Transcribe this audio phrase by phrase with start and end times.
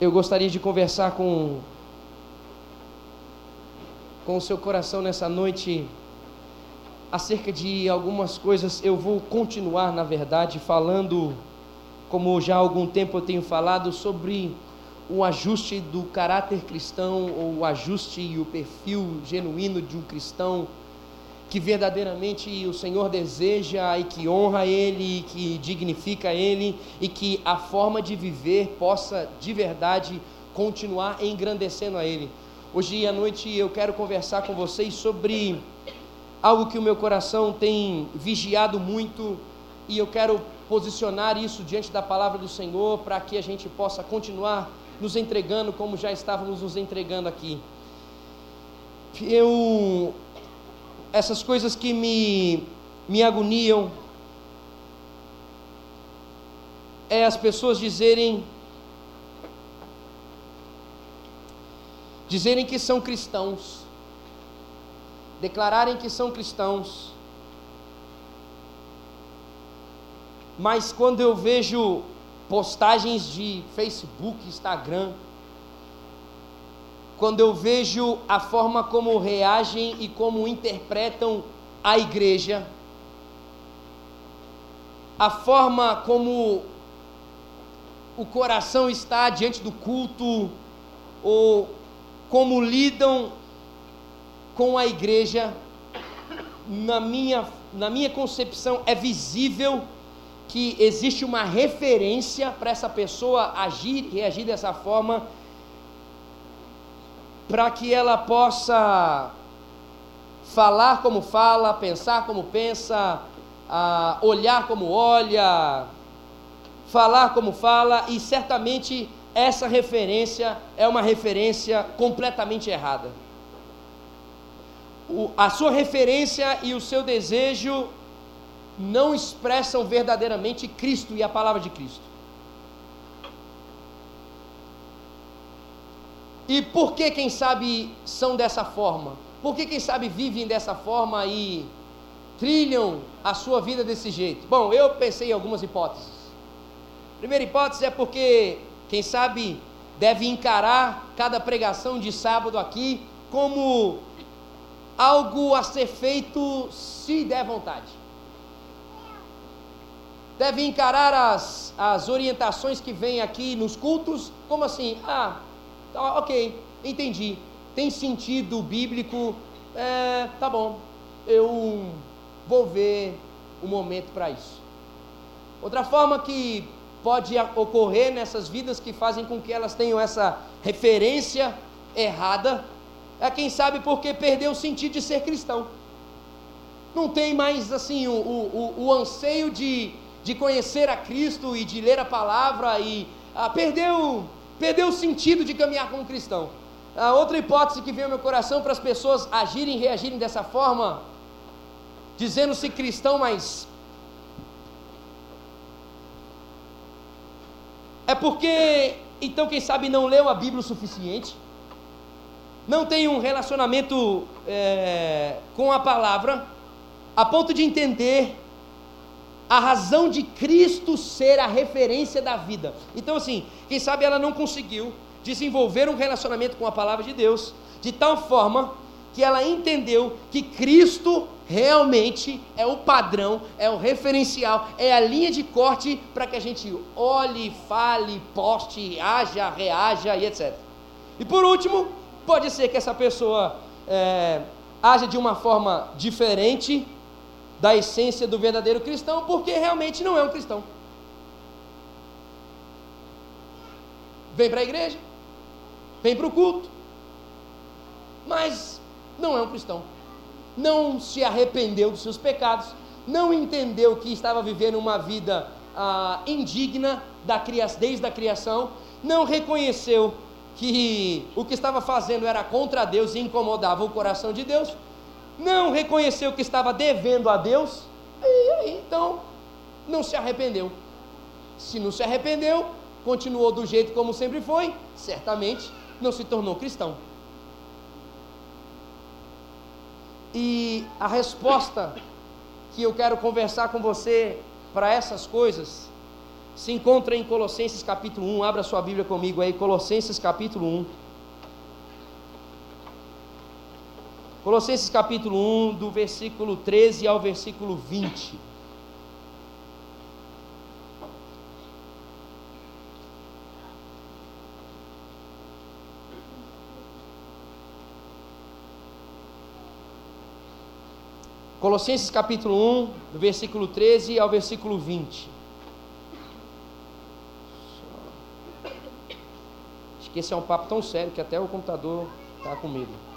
[0.00, 1.58] eu gostaria de conversar com
[4.24, 5.86] com o seu coração nessa noite
[7.12, 8.82] acerca de algumas coisas.
[8.84, 11.34] Eu vou continuar, na verdade, falando,
[12.08, 14.54] como já há algum tempo eu tenho falado, sobre
[15.08, 20.68] o ajuste do caráter cristão, ou o ajuste e o perfil genuíno de um cristão
[21.50, 27.40] que verdadeiramente o Senhor deseja e que honra Ele, e que dignifica Ele e que
[27.44, 30.22] a forma de viver possa de verdade
[30.54, 32.30] continuar engrandecendo a Ele.
[32.72, 35.60] Hoje à noite eu quero conversar com vocês sobre
[36.40, 39.36] algo que o meu coração tem vigiado muito
[39.88, 44.04] e eu quero posicionar isso diante da palavra do Senhor para que a gente possa
[44.04, 47.58] continuar nos entregando como já estávamos nos entregando aqui.
[49.20, 50.14] Eu
[51.12, 52.64] essas coisas que me,
[53.08, 53.90] me agoniam.
[57.08, 58.44] É as pessoas dizerem
[62.28, 63.80] dizerem que são cristãos,
[65.40, 67.12] declararem que são cristãos,
[70.56, 72.04] mas quando eu vejo
[72.48, 75.12] postagens de Facebook, Instagram,
[77.20, 81.44] quando eu vejo a forma como reagem e como interpretam
[81.84, 82.66] a igreja,
[85.18, 86.62] a forma como
[88.16, 90.50] o coração está diante do culto,
[91.22, 91.68] ou
[92.30, 93.30] como lidam
[94.56, 95.52] com a igreja,
[96.66, 99.82] na minha, na minha concepção, é visível
[100.48, 105.26] que existe uma referência para essa pessoa agir e reagir dessa forma
[107.50, 109.30] para que ela possa
[110.54, 113.20] falar como fala, pensar como pensa,
[114.22, 115.84] olhar como olha,
[116.88, 123.10] falar como fala, e certamente essa referência é uma referência completamente errada.
[125.08, 127.88] O, a sua referência e o seu desejo
[128.78, 132.09] não expressam verdadeiramente Cristo e a palavra de Cristo.
[136.50, 139.12] E por que, quem sabe, são dessa forma?
[139.40, 141.64] Por que, quem sabe, vivem dessa forma e
[142.40, 144.48] trilham a sua vida desse jeito?
[144.48, 146.08] Bom, eu pensei em algumas hipóteses.
[147.20, 148.58] Primeira hipótese é porque,
[148.88, 149.62] quem sabe,
[150.00, 153.00] deve encarar cada pregação de sábado aqui
[153.30, 154.00] como
[154.98, 157.92] algo a ser feito se der vontade.
[160.36, 165.36] Deve encarar as, as orientações que vêm aqui nos cultos como assim: ah,
[165.92, 167.36] Tá, ok, entendi.
[167.74, 169.34] Tem sentido bíblico.
[169.74, 170.78] É, tá bom.
[171.26, 171.86] Eu
[172.48, 173.18] vou ver
[173.62, 174.60] o momento para isso.
[175.62, 176.66] Outra forma que
[177.02, 181.54] pode ocorrer nessas vidas que fazem com que elas tenham essa referência
[181.94, 182.64] errada
[183.20, 185.66] é quem sabe porque perdeu o sentido de ser cristão.
[186.94, 189.92] Não tem mais assim o, o, o, o anseio de,
[190.24, 194.24] de conhecer a Cristo e de ler a palavra e ah, perdeu
[194.60, 196.50] perdeu o sentido de caminhar como cristão.
[196.94, 200.44] A outra hipótese que vem ao meu coração para as pessoas agirem e reagirem dessa
[200.44, 201.02] forma,
[202.18, 203.66] dizendo-se cristão, mas
[208.06, 211.34] é porque, então, quem sabe não leu a Bíblia o suficiente,
[212.68, 216.46] não tem um relacionamento é, com a palavra,
[217.16, 218.36] a ponto de entender
[219.50, 222.72] a razão de Cristo ser a referência da vida.
[222.94, 224.92] Então, assim, quem sabe ela não conseguiu
[225.24, 227.52] desenvolver um relacionamento com a palavra de Deus
[227.82, 228.74] de tal forma
[229.12, 235.32] que ela entendeu que Cristo realmente é o padrão, é o referencial, é a linha
[235.32, 240.54] de corte para que a gente olhe, fale, poste, haja, reaja e etc.
[241.18, 241.88] E por último,
[242.24, 243.56] pode ser que essa pessoa
[243.88, 244.42] é,
[244.80, 246.86] haja de uma forma diferente
[247.60, 250.64] da essência do verdadeiro cristão, porque realmente não é um cristão.
[254.34, 254.96] Vem para a igreja,
[256.02, 256.68] vem para o culto,
[258.26, 258.80] mas
[259.18, 259.82] não é um cristão.
[260.56, 262.68] Não se arrependeu dos seus pecados,
[263.06, 267.42] não entendeu que estava vivendo uma vida ah, indigna da
[267.78, 268.70] desde a criação,
[269.02, 270.14] não reconheceu
[270.56, 274.74] que o que estava fazendo era contra Deus e incomodava o coração de Deus,
[275.40, 277.82] não reconheceu que estava devendo a Deus,
[278.22, 279.20] e então
[279.88, 280.70] não se arrependeu.
[281.58, 282.66] Se não se arrependeu,
[283.04, 285.70] continuou do jeito como sempre foi, certamente
[286.00, 286.94] não se tornou cristão.
[290.34, 291.94] E a resposta
[292.74, 294.38] que eu quero conversar com você
[294.72, 295.88] para essas coisas
[296.54, 298.44] se encontra em Colossenses capítulo 1.
[298.44, 300.86] Abra sua Bíblia comigo aí, Colossenses capítulo 1.
[304.42, 305.36] Colossenses capítulo
[305.68, 308.38] 1, do versículo 13 ao versículo 20.
[321.60, 322.54] Colossenses capítulo
[322.84, 325.28] 1, do versículo 13 ao versículo 20.
[329.98, 332.06] Acho que esse é um papo tão sério que até o computador
[332.38, 333.09] está com medo.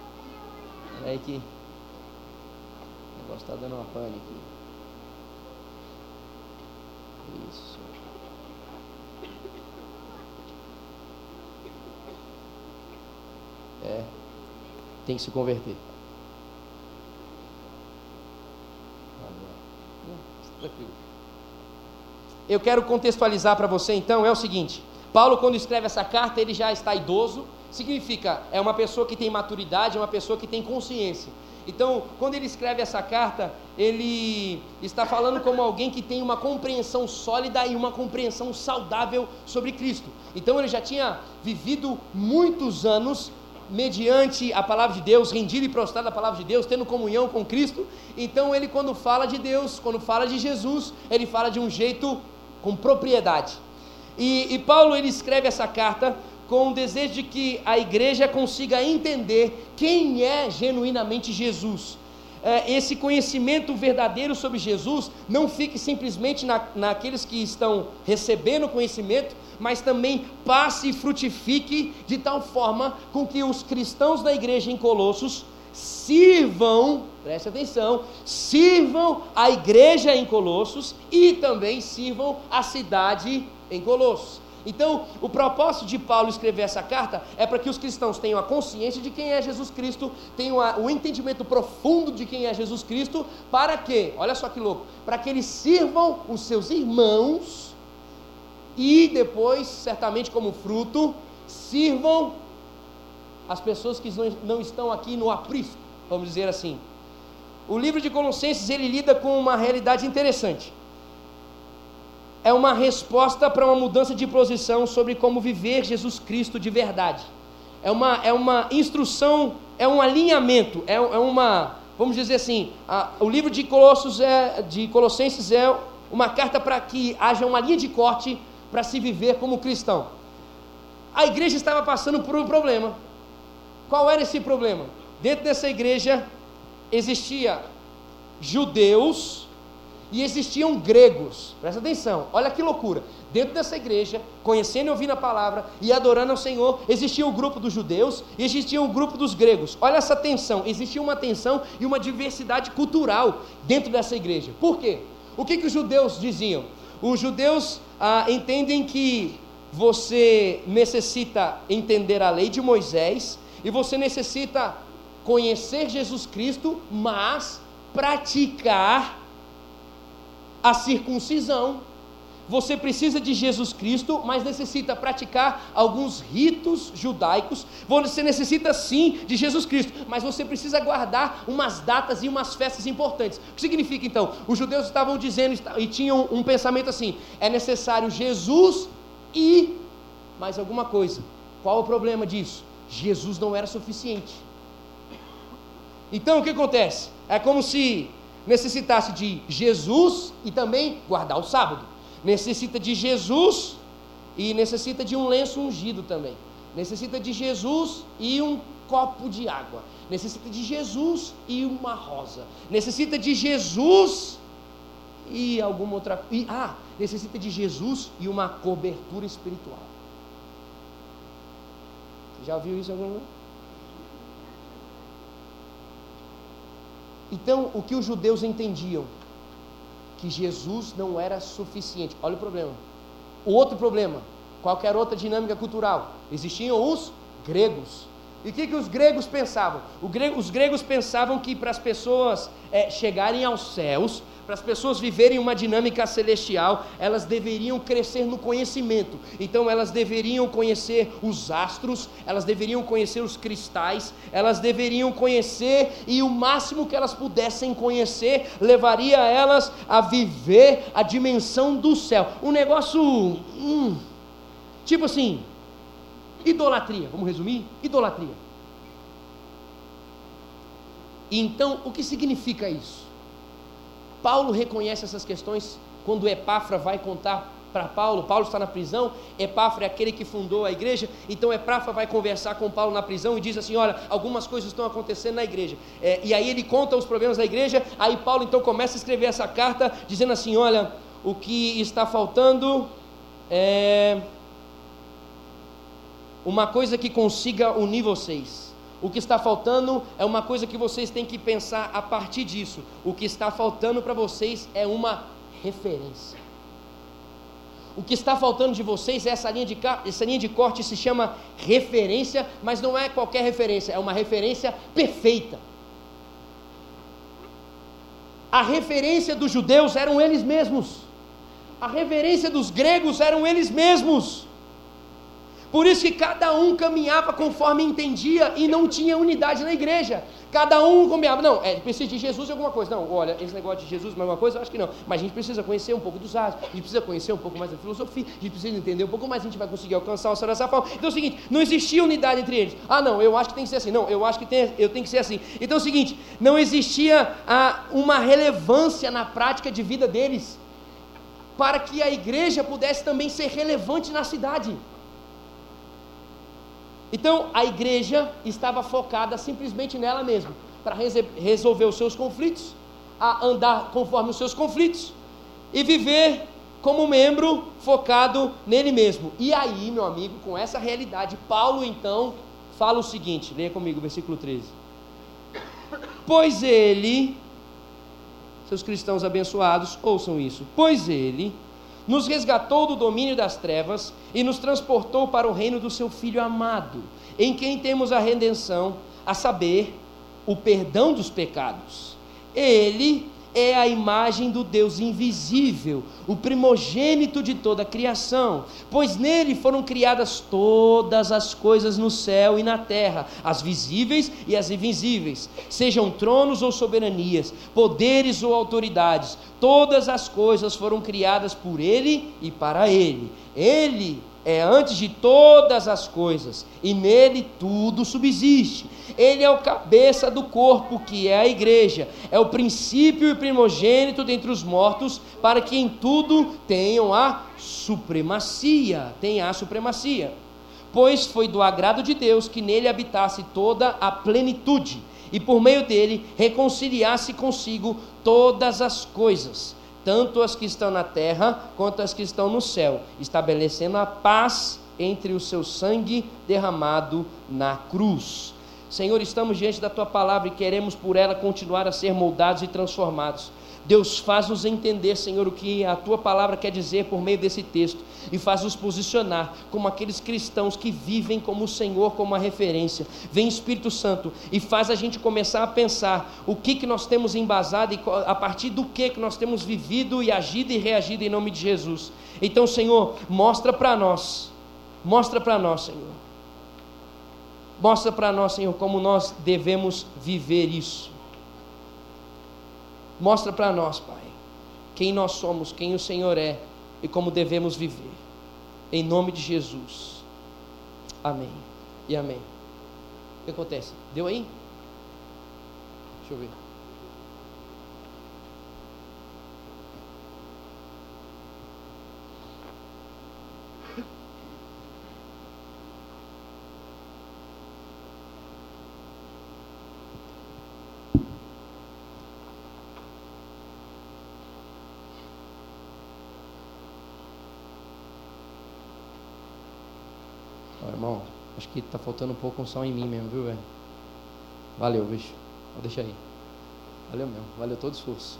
[1.03, 4.37] Olha aí que o negócio está dando uma pane aqui.
[7.49, 7.77] Isso.
[13.83, 14.03] É,
[15.05, 15.75] tem que se converter.
[20.61, 20.89] Tranquilo.
[22.47, 26.53] Eu quero contextualizar para você então, é o seguinte: Paulo, quando escreve essa carta, ele
[26.53, 30.61] já está idoso, significa, é uma pessoa que tem maturidade, é uma pessoa que tem
[30.61, 31.31] consciência.
[31.65, 37.07] Então, quando ele escreve essa carta, ele está falando como alguém que tem uma compreensão
[37.07, 40.09] sólida e uma compreensão saudável sobre Cristo.
[40.35, 43.31] Então, ele já tinha vivido muitos anos
[43.69, 47.45] mediante a palavra de Deus, rendido e prostrado à palavra de Deus, tendo comunhão com
[47.45, 47.87] Cristo.
[48.17, 52.19] Então ele quando fala de Deus, quando fala de Jesus, ele fala de um jeito
[52.61, 53.57] com propriedade.
[54.17, 56.15] E, e Paulo ele escreve essa carta
[56.53, 61.97] com o desejo de que a igreja consiga entender quem é genuinamente Jesus.
[62.43, 69.35] É, esse conhecimento verdadeiro sobre Jesus não fique simplesmente na, naqueles que estão recebendo conhecimento,
[69.59, 74.77] mas também passe e frutifique de tal forma com que os cristãos da igreja em
[74.77, 83.81] Colossos sirvam, preste atenção, sirvam a igreja em Colossos e também sirvam a cidade em
[83.81, 84.42] Colossos.
[84.65, 88.43] Então, o propósito de Paulo escrever essa carta é para que os cristãos tenham a
[88.43, 92.81] consciência de quem é Jesus Cristo, tenham a, o entendimento profundo de quem é Jesus
[92.81, 97.73] Cristo, para que, olha só que louco, para que eles sirvam os seus irmãos
[98.77, 101.13] e depois, certamente como fruto,
[101.47, 102.33] sirvam
[103.47, 104.11] as pessoas que
[104.43, 105.75] não estão aqui no aprisco,
[106.09, 106.79] vamos dizer assim.
[107.67, 110.73] O livro de Colossenses ele lida com uma realidade interessante.
[112.43, 117.23] É uma resposta para uma mudança de posição sobre como viver Jesus Cristo de verdade.
[117.81, 123.09] É uma, é uma instrução, é um alinhamento, é, é uma, vamos dizer assim, a,
[123.19, 125.73] o livro de Colossos é, de Colossenses é
[126.11, 128.37] uma carta para que haja uma linha de corte
[128.71, 130.07] para se viver como cristão.
[131.13, 132.95] A igreja estava passando por um problema.
[133.89, 134.85] Qual era esse problema?
[135.21, 136.25] Dentro dessa igreja
[136.91, 137.61] existia
[138.41, 139.42] judeus
[140.13, 141.55] e existiam gregos.
[141.59, 143.03] Presta atenção, olha que loucura.
[143.33, 147.59] Dentro dessa igreja, conhecendo e ouvindo a palavra e adorando ao Senhor, existia o grupo
[147.59, 149.75] dos judeus e existia o grupo dos gregos.
[149.81, 154.51] Olha essa tensão, existia uma tensão e uma diversidade cultural dentro dessa igreja.
[154.61, 154.99] Por quê?
[155.35, 156.65] O que, que os judeus diziam?
[157.01, 159.39] Os judeus ah, entendem que
[159.71, 164.77] você necessita entender a lei de Moisés e você necessita
[165.23, 167.59] conhecer Jesus Cristo, mas
[167.93, 169.22] praticar
[170.63, 171.81] a circuncisão
[172.47, 177.65] você precisa de Jesus Cristo, mas necessita praticar alguns ritos judaicos.
[177.87, 182.85] Você necessita sim de Jesus Cristo, mas você precisa guardar umas datas e umas festas
[182.85, 183.37] importantes.
[183.37, 184.33] O que significa então?
[184.45, 188.89] Os judeus estavam dizendo e tinham um pensamento assim: é necessário Jesus
[189.33, 189.77] e
[190.37, 191.21] mais alguma coisa.
[191.61, 192.63] Qual o problema disso?
[192.89, 194.33] Jesus não era suficiente.
[196.11, 197.09] Então o que acontece?
[197.29, 198.09] É como se
[198.45, 203.75] necessitasse de Jesus e também guardar o sábado necessita de Jesus
[204.37, 206.35] e necessita de um lenço ungido também.
[206.75, 209.83] Necessita de Jesus e um copo de água.
[210.09, 212.45] Necessita de Jesus e uma rosa.
[212.69, 214.39] Necessita de Jesus
[215.29, 216.23] e alguma outra.
[216.31, 219.79] E, ah, necessita de Jesus e uma cobertura espiritual.
[222.45, 223.19] Já viu isso algum
[227.33, 229.05] Então, o que os judeus entendiam
[230.19, 232.15] que Jesus não era suficiente.
[232.21, 232.71] Olha o problema.
[233.43, 234.21] O outro problema,
[234.61, 236.11] qualquer outra dinâmica cultural.
[236.31, 237.11] Existiam os
[237.43, 238.05] gregos.
[238.45, 239.81] E o que, que os gregos pensavam?
[240.03, 244.99] Grego, os gregos pensavam que para as pessoas é, chegarem aos céus, para as pessoas
[244.99, 249.17] viverem uma dinâmica celestial, elas deveriam crescer no conhecimento.
[249.39, 256.21] Então, elas deveriam conhecer os astros, elas deveriam conhecer os cristais, elas deveriam conhecer, e
[256.21, 262.27] o máximo que elas pudessem conhecer levaria elas a viver a dimensão do céu.
[262.41, 263.01] Um negócio.
[263.01, 263.97] Hum,
[264.85, 265.41] tipo assim,
[266.45, 267.65] Idolatria, vamos resumir?
[267.81, 268.43] Idolatria.
[271.31, 273.02] Então, o que significa isso?
[274.23, 278.23] Paulo reconhece essas questões quando Epáfra vai contar para Paulo.
[278.23, 281.09] Paulo está na prisão, Epáfra é aquele que fundou a igreja.
[281.27, 284.85] Então, Epáfra vai conversar com Paulo na prisão e diz assim: Olha, algumas coisas estão
[284.85, 285.75] acontecendo na igreja.
[286.01, 287.83] É, e aí ele conta os problemas da igreja.
[287.99, 290.91] Aí Paulo então começa a escrever essa carta, dizendo assim: Olha,
[291.23, 292.87] o que está faltando
[293.51, 294.21] é
[296.45, 298.72] uma coisa que consiga unir vocês.
[299.03, 302.79] O que está faltando é uma coisa que vocês têm que pensar a partir disso.
[303.03, 305.25] O que está faltando para vocês é uma
[305.61, 306.39] referência.
[307.97, 310.95] O que está faltando de vocês é essa linha de, essa linha de corte se
[310.95, 315.59] chama referência, mas não é qualquer referência, é uma referência perfeita.
[318.49, 320.99] A referência dos judeus eram eles mesmos.
[321.81, 324.47] A referência dos gregos eram eles mesmos.
[325.73, 330.23] Por isso que cada um caminhava conforme entendia e não tinha unidade na igreja.
[330.51, 332.91] Cada um caminhava, não, é, precisa de Jesus alguma coisa.
[332.95, 334.89] Não, olha, esse negócio de Jesus, mais uma coisa, eu acho que não.
[335.07, 337.57] Mas a gente precisa conhecer um pouco dos atos, a gente precisa conhecer um pouco
[337.57, 340.31] mais da filosofia, a gente precisa entender um pouco mais, a gente vai conseguir alcançar
[340.31, 340.85] o dessa forma.
[340.93, 342.77] Então é o seguinte, não existia unidade entre eles.
[342.87, 343.89] Ah, não, eu acho que tem que ser assim.
[343.89, 345.39] Não, eu acho que tem, eu tenho que ser assim.
[345.59, 350.59] Então é o seguinte, não existia ah, uma relevância na prática de vida deles
[351.57, 354.77] para que a igreja pudesse também ser relevante na cidade.
[357.13, 360.51] Então a igreja estava focada simplesmente nela mesma,
[360.83, 360.95] para
[361.37, 362.73] resolver os seus conflitos,
[363.19, 365.13] a andar conforme os seus conflitos
[365.71, 366.47] e viver
[366.81, 369.31] como membro focado nele mesmo.
[369.37, 372.33] E aí, meu amigo, com essa realidade, Paulo então
[372.79, 374.63] fala o seguinte: leia comigo, versículo 13.
[376.25, 377.37] Pois ele,
[378.67, 380.65] seus cristãos abençoados, ouçam isso.
[380.75, 381.53] Pois ele
[382.07, 386.41] nos resgatou do domínio das trevas e nos transportou para o reino do seu Filho
[386.41, 387.03] amado,
[387.37, 389.97] em quem temos a redenção, a saber,
[390.45, 392.17] o perdão dos pecados.
[392.53, 399.55] Ele é a imagem do Deus invisível, o primogênito de toda a criação, pois nele
[399.55, 405.49] foram criadas todas as coisas no céu e na terra, as visíveis e as invisíveis,
[405.69, 412.51] sejam tronos ou soberanias, poderes ou autoridades, todas as coisas foram criadas por ele e
[412.51, 413.31] para ele.
[413.55, 418.85] Ele é antes de todas as coisas, e nele tudo subsiste.
[419.17, 424.23] Ele é o cabeça do corpo, que é a igreja, é o princípio e primogênito
[424.23, 430.33] dentre os mortos, para que em tudo tenham a supremacia, tenha a supremacia.
[430.91, 435.85] Pois foi do agrado de Deus que nele habitasse toda a plenitude, e por meio
[435.85, 442.21] dele reconciliasse consigo todas as coisas tanto as que estão na terra quanto as que
[442.21, 448.52] estão no céu, estabelecendo a paz entre o seu sangue derramado na cruz.
[448.93, 452.67] Senhor, estamos diante da tua palavra e queremos por ela continuar a ser moldados e
[452.67, 453.51] transformados.
[453.85, 457.97] Deus faz-nos entender, Senhor, o que a tua palavra quer dizer por meio desse texto
[458.31, 463.07] e faz-nos posicionar como aqueles cristãos que vivem como o Senhor, como a referência.
[463.31, 467.33] Vem Espírito Santo e faz a gente começar a pensar o que, que nós temos
[467.33, 471.29] embasado e a partir do que, que nós temos vivido e agido e reagido em
[471.29, 472.11] nome de Jesus.
[472.39, 474.51] Então, Senhor, mostra para nós,
[475.03, 476.23] mostra para nós, Senhor.
[477.83, 481.11] Mostra para nós, Senhor, como nós devemos viver isso.
[483.19, 484.23] Mostra para nós, Pai,
[484.95, 486.57] quem nós somos, quem o Senhor é
[487.01, 488.13] e como devemos viver.
[488.89, 490.23] Em nome de Jesus.
[491.21, 491.51] Amém.
[492.07, 492.39] E amém.
[493.41, 493.91] O que acontece?
[494.15, 494.45] Deu aí?
[496.21, 496.62] Deixa eu ver.
[521.03, 521.21] Irmão,
[521.57, 523.59] acho que está faltando um pouco som em mim mesmo, viu, velho?
[524.79, 525.33] Valeu, bicho.
[525.73, 526.15] Vou deixar aí.
[527.11, 528.39] Valeu mesmo, valeu todo o esforço.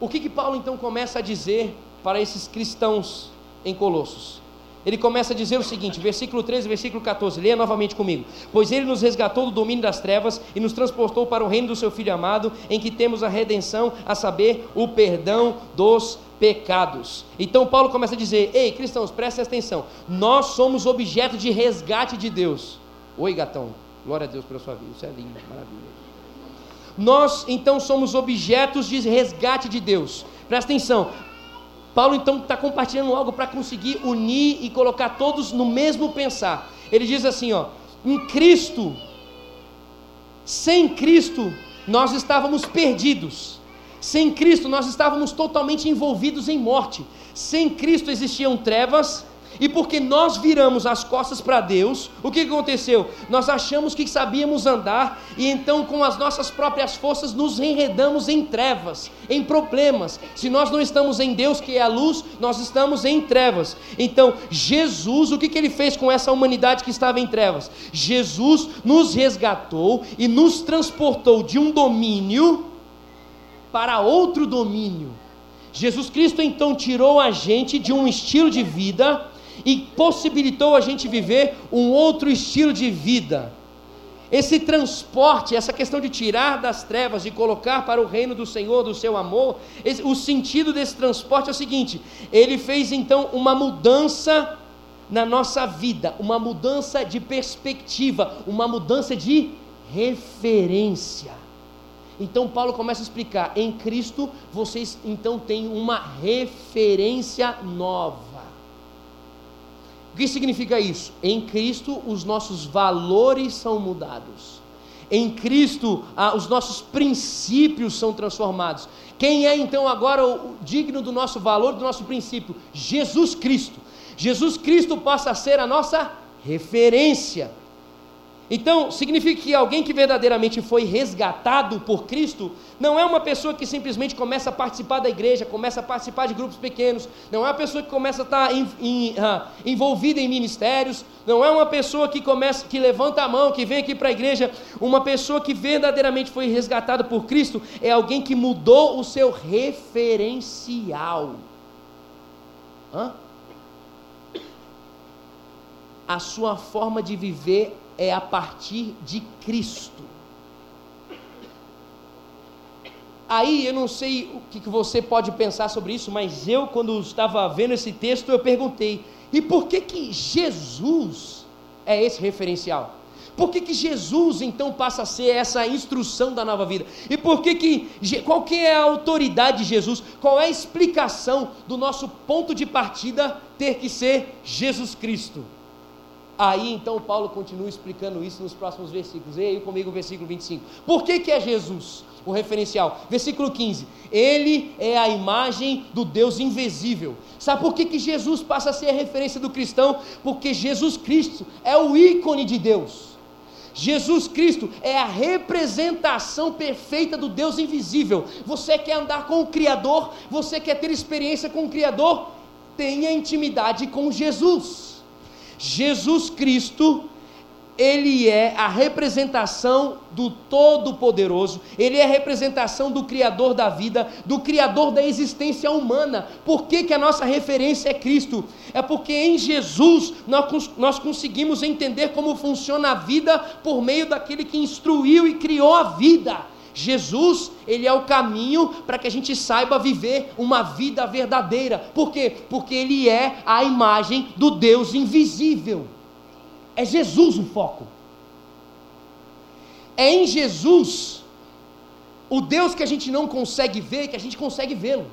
[0.00, 3.30] O que que Paulo então começa a dizer para esses cristãos
[3.64, 4.40] em Colossos?
[4.84, 8.24] Ele começa a dizer o seguinte, versículo 13, versículo 14, leia novamente comigo.
[8.52, 11.76] Pois ele nos resgatou do domínio das trevas e nos transportou para o reino do
[11.76, 17.24] seu Filho amado, em que temos a redenção, a saber, o perdão dos pecados.
[17.38, 22.28] Então Paulo começa a dizer: Ei, cristãos, prestem atenção, nós somos objeto de resgate de
[22.28, 22.78] Deus.
[23.16, 23.68] Oi, gatão,
[24.04, 25.94] glória a Deus pela sua vida, isso é lindo, maravilhoso.
[26.96, 30.24] Nós então somos objetos de resgate de Deus.
[30.48, 31.10] Presta atenção,
[31.94, 36.70] Paulo então está compartilhando algo para conseguir unir e colocar todos no mesmo pensar.
[36.90, 37.66] Ele diz assim: ó,
[38.04, 38.94] em Cristo,
[40.44, 41.52] sem Cristo,
[41.86, 43.60] nós estávamos perdidos.
[44.00, 47.06] Sem Cristo, nós estávamos totalmente envolvidos em morte.
[47.32, 49.24] Sem Cristo existiam trevas,
[49.60, 53.10] e porque nós viramos as costas para Deus, o que aconteceu?
[53.28, 58.44] Nós achamos que sabíamos andar e então, com as nossas próprias forças, nos enredamos em
[58.44, 60.18] trevas, em problemas.
[60.34, 63.76] Se nós não estamos em Deus, que é a luz, nós estamos em trevas.
[63.98, 67.70] Então, Jesus, o que, que ele fez com essa humanidade que estava em trevas?
[67.92, 72.66] Jesus nos resgatou e nos transportou de um domínio
[73.72, 75.10] para outro domínio.
[75.72, 79.26] Jesus Cristo então tirou a gente de um estilo de vida
[79.64, 83.52] e possibilitou a gente viver um outro estilo de vida.
[84.32, 88.82] Esse transporte, essa questão de tirar das trevas e colocar para o reino do Senhor,
[88.82, 89.58] do seu amor,
[90.02, 92.00] o sentido desse transporte é o seguinte:
[92.32, 94.58] ele fez então uma mudança
[95.10, 99.50] na nossa vida, uma mudança de perspectiva, uma mudança de
[99.92, 101.32] referência.
[102.18, 108.33] Então Paulo começa a explicar: em Cristo vocês então têm uma referência nova.
[110.14, 111.12] O que significa isso?
[111.20, 114.62] Em Cristo os nossos valores são mudados.
[115.10, 118.88] Em Cristo ah, os nossos princípios são transformados.
[119.18, 122.54] Quem é então agora o digno do nosso valor, do nosso princípio?
[122.72, 123.80] Jesus Cristo.
[124.16, 126.12] Jesus Cristo passa a ser a nossa
[126.44, 127.50] referência.
[128.50, 133.64] Então, significa que alguém que verdadeiramente foi resgatado por Cristo não é uma pessoa que
[133.64, 137.54] simplesmente começa a participar da igreja, começa a participar de grupos pequenos, não é uma
[137.54, 142.06] pessoa que começa a estar em, em, uh, envolvida em ministérios, não é uma pessoa
[142.06, 144.50] que começa, que levanta a mão, que vem aqui para a igreja.
[144.78, 151.36] Uma pessoa que verdadeiramente foi resgatada por Cristo é alguém que mudou o seu referencial.
[152.92, 153.14] Hã?
[156.06, 160.02] A sua forma de viver é a partir de Cristo.
[163.28, 167.48] Aí eu não sei o que você pode pensar sobre isso, mas eu, quando estava
[167.48, 171.44] vendo esse texto, eu perguntei: e por que que Jesus
[171.86, 172.94] é esse referencial?
[173.36, 176.86] Por que, que Jesus então passa a ser essa instrução da nova vida?
[177.10, 180.02] E por que que qual que é a autoridade de Jesus?
[180.20, 185.44] Qual é a explicação do nosso ponto de partida ter que ser Jesus Cristo?
[186.36, 189.38] Aí então Paulo continua explicando isso nos próximos versículos.
[189.38, 190.64] E aí comigo o versículo 25.
[190.84, 193.02] Por que, que é Jesus o referencial?
[193.08, 193.86] Versículo 15.
[194.10, 197.14] Ele é a imagem do Deus invisível.
[197.38, 200.00] Sabe por que, que Jesus passa a ser a referência do cristão?
[200.24, 203.14] Porque Jesus Cristo é o ícone de Deus.
[203.72, 208.24] Jesus Cristo é a representação perfeita do Deus invisível.
[208.46, 210.12] Você quer andar com o Criador?
[210.30, 212.28] Você quer ter experiência com o Criador?
[212.76, 214.93] Tenha intimidade com Jesus.
[215.58, 217.04] Jesus Cristo,
[217.76, 224.38] ele é a representação do Todo-Poderoso, ele é a representação do Criador da vida, do
[224.38, 226.28] Criador da existência humana.
[226.44, 228.44] Por que, que a nossa referência é Cristo?
[228.72, 234.44] É porque em Jesus nós, nós conseguimos entender como funciona a vida por meio daquele
[234.44, 236.53] que instruiu e criou a vida.
[236.74, 241.78] Jesus, ele é o caminho para que a gente saiba viver uma vida verdadeira.
[241.94, 242.36] Por quê?
[242.50, 245.86] Porque ele é a imagem do Deus invisível.
[246.74, 247.86] É Jesus o foco.
[249.96, 251.22] É em Jesus
[252.28, 255.06] o Deus que a gente não consegue ver, que a gente consegue vê-lo.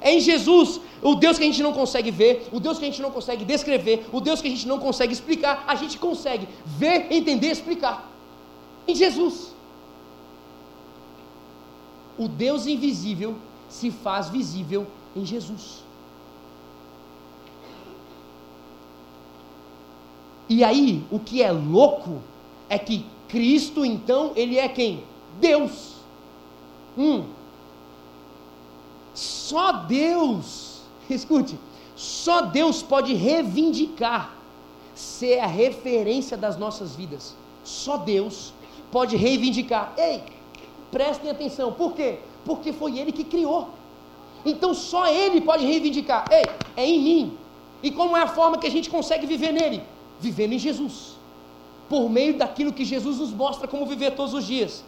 [0.00, 2.88] É em Jesus, o Deus que a gente não consegue ver, o Deus que a
[2.88, 6.46] gente não consegue descrever, o Deus que a gente não consegue explicar, a gente consegue
[6.64, 8.08] ver, entender, explicar.
[8.86, 9.57] Em Jesus
[12.18, 13.36] o Deus invisível
[13.68, 15.84] se faz visível em Jesus.
[20.48, 22.22] E aí, o que é louco
[22.68, 25.04] é que Cristo, então, ele é quem?
[25.38, 25.96] Deus.
[26.96, 27.26] Hum.
[29.14, 31.58] Só Deus, escute,
[31.94, 34.34] só Deus pode reivindicar
[34.94, 37.36] ser a referência das nossas vidas.
[37.62, 38.52] Só Deus
[38.90, 39.92] pode reivindicar.
[39.96, 40.22] Ei,
[40.90, 42.18] Prestem atenção, por quê?
[42.44, 43.68] Porque foi ele que criou.
[44.44, 46.44] Então só ele pode reivindicar: ei,
[46.76, 47.38] é em mim.
[47.82, 49.82] E como é a forma que a gente consegue viver nele?
[50.20, 51.16] Vivendo em Jesus.
[51.88, 54.84] Por meio daquilo que Jesus nos mostra como viver todos os dias.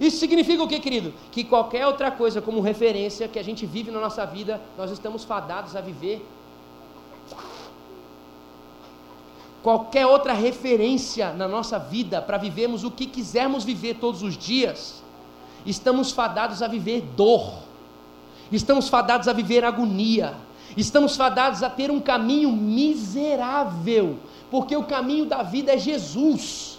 [0.00, 1.12] Isso significa o que, querido?
[1.32, 5.24] Que qualquer outra coisa como referência que a gente vive na nossa vida, nós estamos
[5.24, 6.24] fadados a viver.
[9.62, 15.02] Qualquer outra referência na nossa vida para vivermos o que quisermos viver todos os dias,
[15.66, 17.54] estamos fadados a viver dor,
[18.50, 20.34] estamos fadados a viver agonia,
[20.76, 24.18] estamos fadados a ter um caminho miserável,
[24.50, 26.78] porque o caminho da vida é Jesus.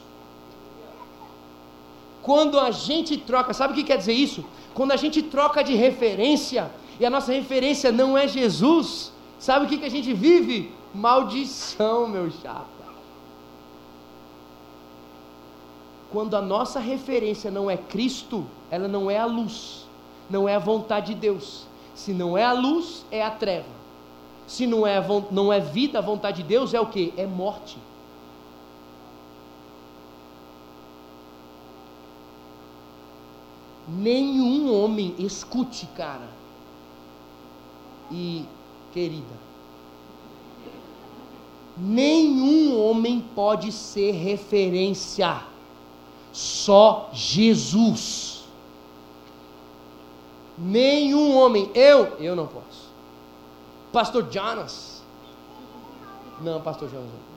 [2.22, 4.44] Quando a gente troca, sabe o que quer dizer isso?
[4.74, 9.70] Quando a gente troca de referência, e a nossa referência não é Jesus, sabe o
[9.70, 10.72] que, que a gente vive?
[10.94, 12.79] Maldição, meu chapa.
[16.12, 19.88] Quando a nossa referência não é Cristo, ela não é a luz,
[20.30, 21.68] não é a vontade de Deus.
[21.94, 23.80] Se não é a luz, é a treva.
[24.48, 27.14] Se não é, não é vida, a vontade de Deus é o que?
[27.16, 27.78] É morte.
[33.88, 36.30] Nenhum homem, escute, cara.
[38.12, 38.46] E,
[38.92, 39.36] querida,
[41.78, 45.44] nenhum homem pode ser referência,
[46.32, 48.44] só Jesus.
[50.58, 52.90] Nenhum homem, eu, eu não posso.
[53.92, 55.02] Pastor Jonas,
[56.42, 57.30] não, Pastor Jonas não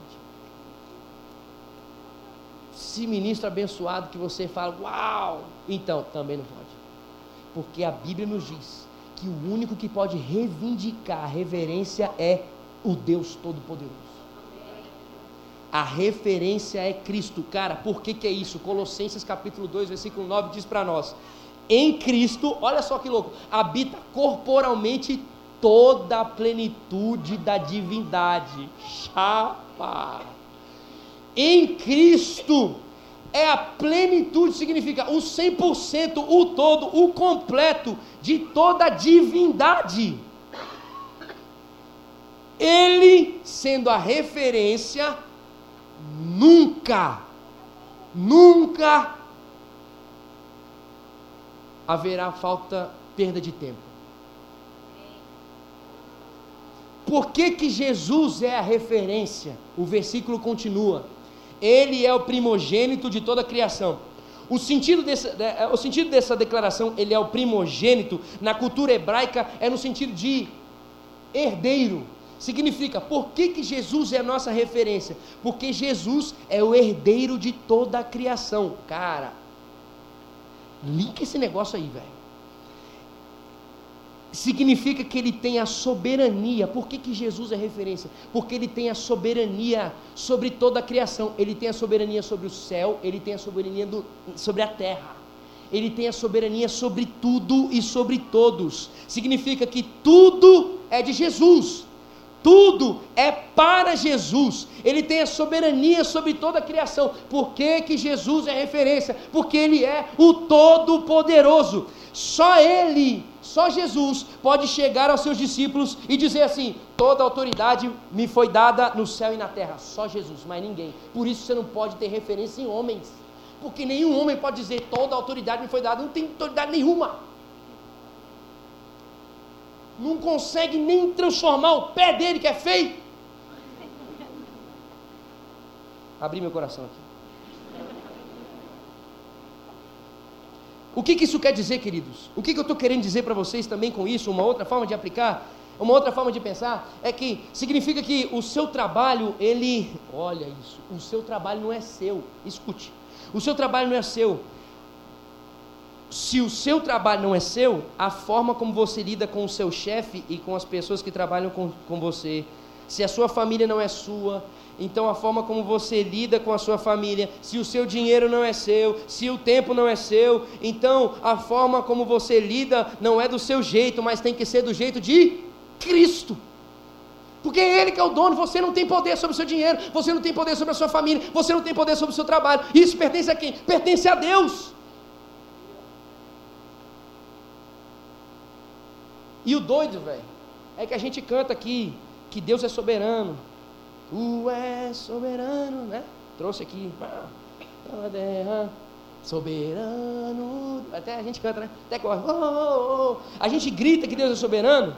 [2.93, 6.67] se ministro abençoado que você fala, uau, então também não pode.
[7.53, 12.43] Porque a Bíblia nos diz que o único que pode reivindicar a reverência é
[12.83, 14.02] o Deus Todo-Poderoso.
[15.73, 17.43] A referência é Cristo.
[17.49, 18.59] Cara, por que, que é isso?
[18.59, 21.15] Colossenses capítulo 2, versículo 9 diz para nós:
[21.67, 25.19] Em Cristo, olha só que louco, habita corporalmente
[25.59, 28.69] toda a plenitude da divindade.
[28.87, 30.21] Chapa!
[31.35, 32.75] Em Cristo
[33.33, 40.19] é a plenitude, significa o 100%, o todo, o completo de toda a divindade.
[42.59, 45.17] Ele, sendo a referência,
[46.19, 47.21] nunca,
[48.13, 49.15] nunca
[51.87, 53.77] haverá falta, perda de tempo.
[57.05, 59.57] Por que, que Jesus é a referência?
[59.77, 61.05] O versículo continua
[61.63, 63.99] ele é o primogênito de toda a criação.
[64.49, 69.49] O sentido, dessa, é, o sentido dessa declaração, ele é o primogênito, na cultura hebraica,
[69.61, 70.49] é no sentido de
[71.33, 72.03] herdeiro.
[72.43, 75.15] Significa, por que, que Jesus é a nossa referência?
[75.41, 78.75] Porque Jesus é o herdeiro de toda a criação.
[78.85, 79.31] Cara,
[80.83, 82.13] linka esse negócio aí, velho
[84.33, 86.67] significa que ele tem a soberania.
[86.67, 88.09] Por que, que Jesus é referência?
[88.33, 91.33] Porque ele tem a soberania sobre toda a criação.
[91.37, 94.03] Ele tem a soberania sobre o céu, ele tem a soberania do,
[94.35, 95.15] sobre a terra.
[95.71, 98.89] Ele tem a soberania sobre tudo e sobre todos.
[99.07, 101.85] Significa que tudo é de Jesus.
[102.43, 104.67] Tudo é para Jesus.
[104.83, 107.13] Ele tem a soberania sobre toda a criação.
[107.29, 109.15] Por que, que Jesus é referência?
[109.31, 111.87] Porque ele é o todo-poderoso.
[112.11, 118.25] Só ele só Jesus pode chegar aos seus discípulos e dizer assim: toda autoridade me
[118.25, 119.77] foi dada no céu e na terra.
[119.77, 120.93] Só Jesus, mais ninguém.
[121.13, 123.11] Por isso você não pode ter referência em homens.
[123.61, 126.01] Porque nenhum homem pode dizer toda autoridade me foi dada.
[126.01, 127.19] Não tem autoridade nenhuma.
[129.99, 132.95] Não consegue nem transformar o pé dele, que é feio.
[136.19, 137.03] Abri meu coração aqui.
[140.95, 142.29] O que, que isso quer dizer, queridos?
[142.35, 144.29] O que, que eu estou querendo dizer para vocês também com isso?
[144.29, 145.47] Uma outra forma de aplicar,
[145.79, 150.79] uma outra forma de pensar é que significa que o seu trabalho, ele, olha isso,
[150.95, 152.23] o seu trabalho não é seu.
[152.45, 152.93] Escute,
[153.33, 154.39] o seu trabalho não é seu.
[156.13, 159.71] Se o seu trabalho não é seu, a forma como você lida com o seu
[159.71, 162.45] chefe e com as pessoas que trabalham com, com você,
[162.87, 164.45] se a sua família não é sua,
[164.79, 168.43] então a forma como você lida com a sua família, se o seu dinheiro não
[168.43, 173.19] é seu, se o tempo não é seu, então a forma como você lida não
[173.19, 175.39] é do seu jeito, mas tem que ser do jeito de
[175.79, 176.37] Cristo.
[177.41, 179.79] Porque é Ele que é o dono, você não tem poder sobre o seu dinheiro,
[179.91, 182.23] você não tem poder sobre a sua família, você não tem poder sobre o seu
[182.23, 182.61] trabalho.
[182.71, 183.53] Isso pertence a quem?
[183.53, 184.73] Pertence a Deus.
[189.45, 190.21] E o doido, velho,
[190.77, 191.93] é que a gente canta aqui
[192.31, 193.37] que Deus é soberano,
[194.13, 196.03] Tu és soberano, né?
[196.37, 196.91] Trouxe aqui.
[199.23, 200.85] Soberano.
[200.93, 201.69] Até a gente canta, né?
[201.87, 202.19] Até corre.
[202.27, 203.17] Oh, oh, oh.
[203.39, 204.95] A gente grita que Deus é soberano.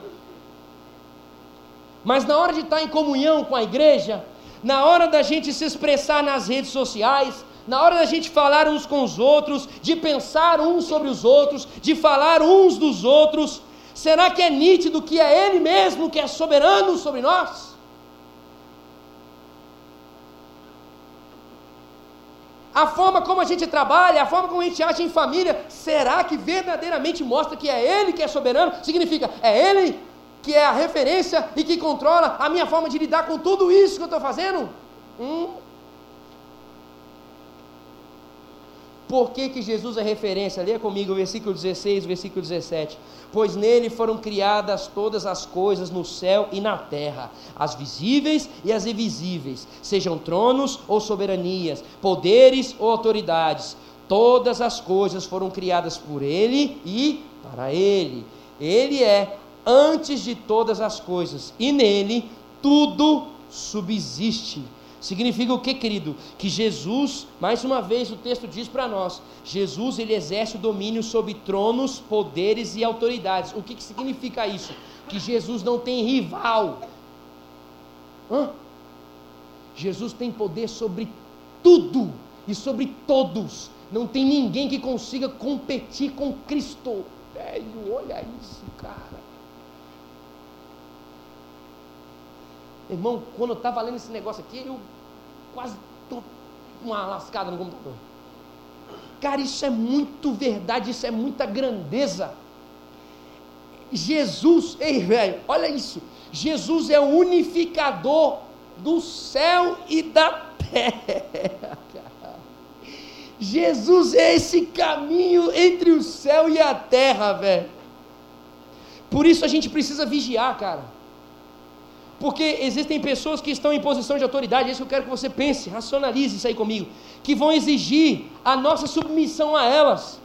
[2.04, 4.22] Mas na hora de estar em comunhão com a igreja,
[4.62, 8.84] na hora da gente se expressar nas redes sociais, na hora da gente falar uns
[8.84, 13.62] com os outros, de pensar uns sobre os outros, de falar uns dos outros,
[13.96, 17.74] será que é nítido que é Ele mesmo que é soberano sobre nós?
[22.74, 26.22] A forma como a gente trabalha, a forma como a gente age em família, será
[26.22, 28.74] que verdadeiramente mostra que é Ele que é soberano?
[28.84, 29.98] Significa, é Ele
[30.42, 33.96] que é a referência e que controla a minha forma de lidar com tudo isso
[33.96, 34.68] que eu estou fazendo?
[35.18, 35.48] Hum?
[39.08, 40.62] Por que, que Jesus é referência?
[40.62, 42.98] Leia comigo o versículo 16, o versículo 17.
[43.32, 48.72] Pois nele foram criadas todas as coisas no céu e na terra, as visíveis e
[48.72, 53.76] as invisíveis, sejam tronos ou soberanias, poderes ou autoridades.
[54.08, 58.24] Todas as coisas foram criadas por ele e para ele.
[58.60, 62.28] Ele é antes de todas as coisas, e nele
[62.62, 64.62] tudo subsiste.
[65.06, 66.16] Significa o que, querido?
[66.36, 71.00] Que Jesus, mais uma vez o texto diz para nós, Jesus ele exerce o domínio
[71.00, 73.52] sobre tronos, poderes e autoridades.
[73.52, 74.72] O que, que significa isso?
[75.08, 76.80] Que Jesus não tem rival.
[78.28, 78.50] Hã?
[79.76, 81.08] Jesus tem poder sobre
[81.62, 82.12] tudo
[82.48, 83.70] e sobre todos.
[83.92, 87.04] Não tem ninguém que consiga competir com Cristo.
[87.32, 89.20] Velho, olha isso, cara.
[92.90, 94.80] Irmão, quando eu estava lendo esse negócio aqui, eu
[95.56, 95.74] quase
[96.10, 96.22] tô
[96.84, 97.94] uma lascada no computador.
[99.22, 102.34] Cara, isso é muito verdade, isso é muita grandeza.
[103.90, 106.02] Jesus, ei velho, olha isso.
[106.30, 108.40] Jesus é o unificador
[108.76, 110.30] do céu e da
[110.70, 111.78] terra.
[113.40, 117.70] Jesus é esse caminho entre o céu e a terra, velho.
[119.08, 120.95] Por isso a gente precisa vigiar, cara.
[122.18, 125.28] Porque existem pessoas que estão em posição de autoridade, é isso eu quero que você
[125.28, 126.86] pense, racionalize isso aí comigo,
[127.22, 130.18] que vão exigir a nossa submissão a elas.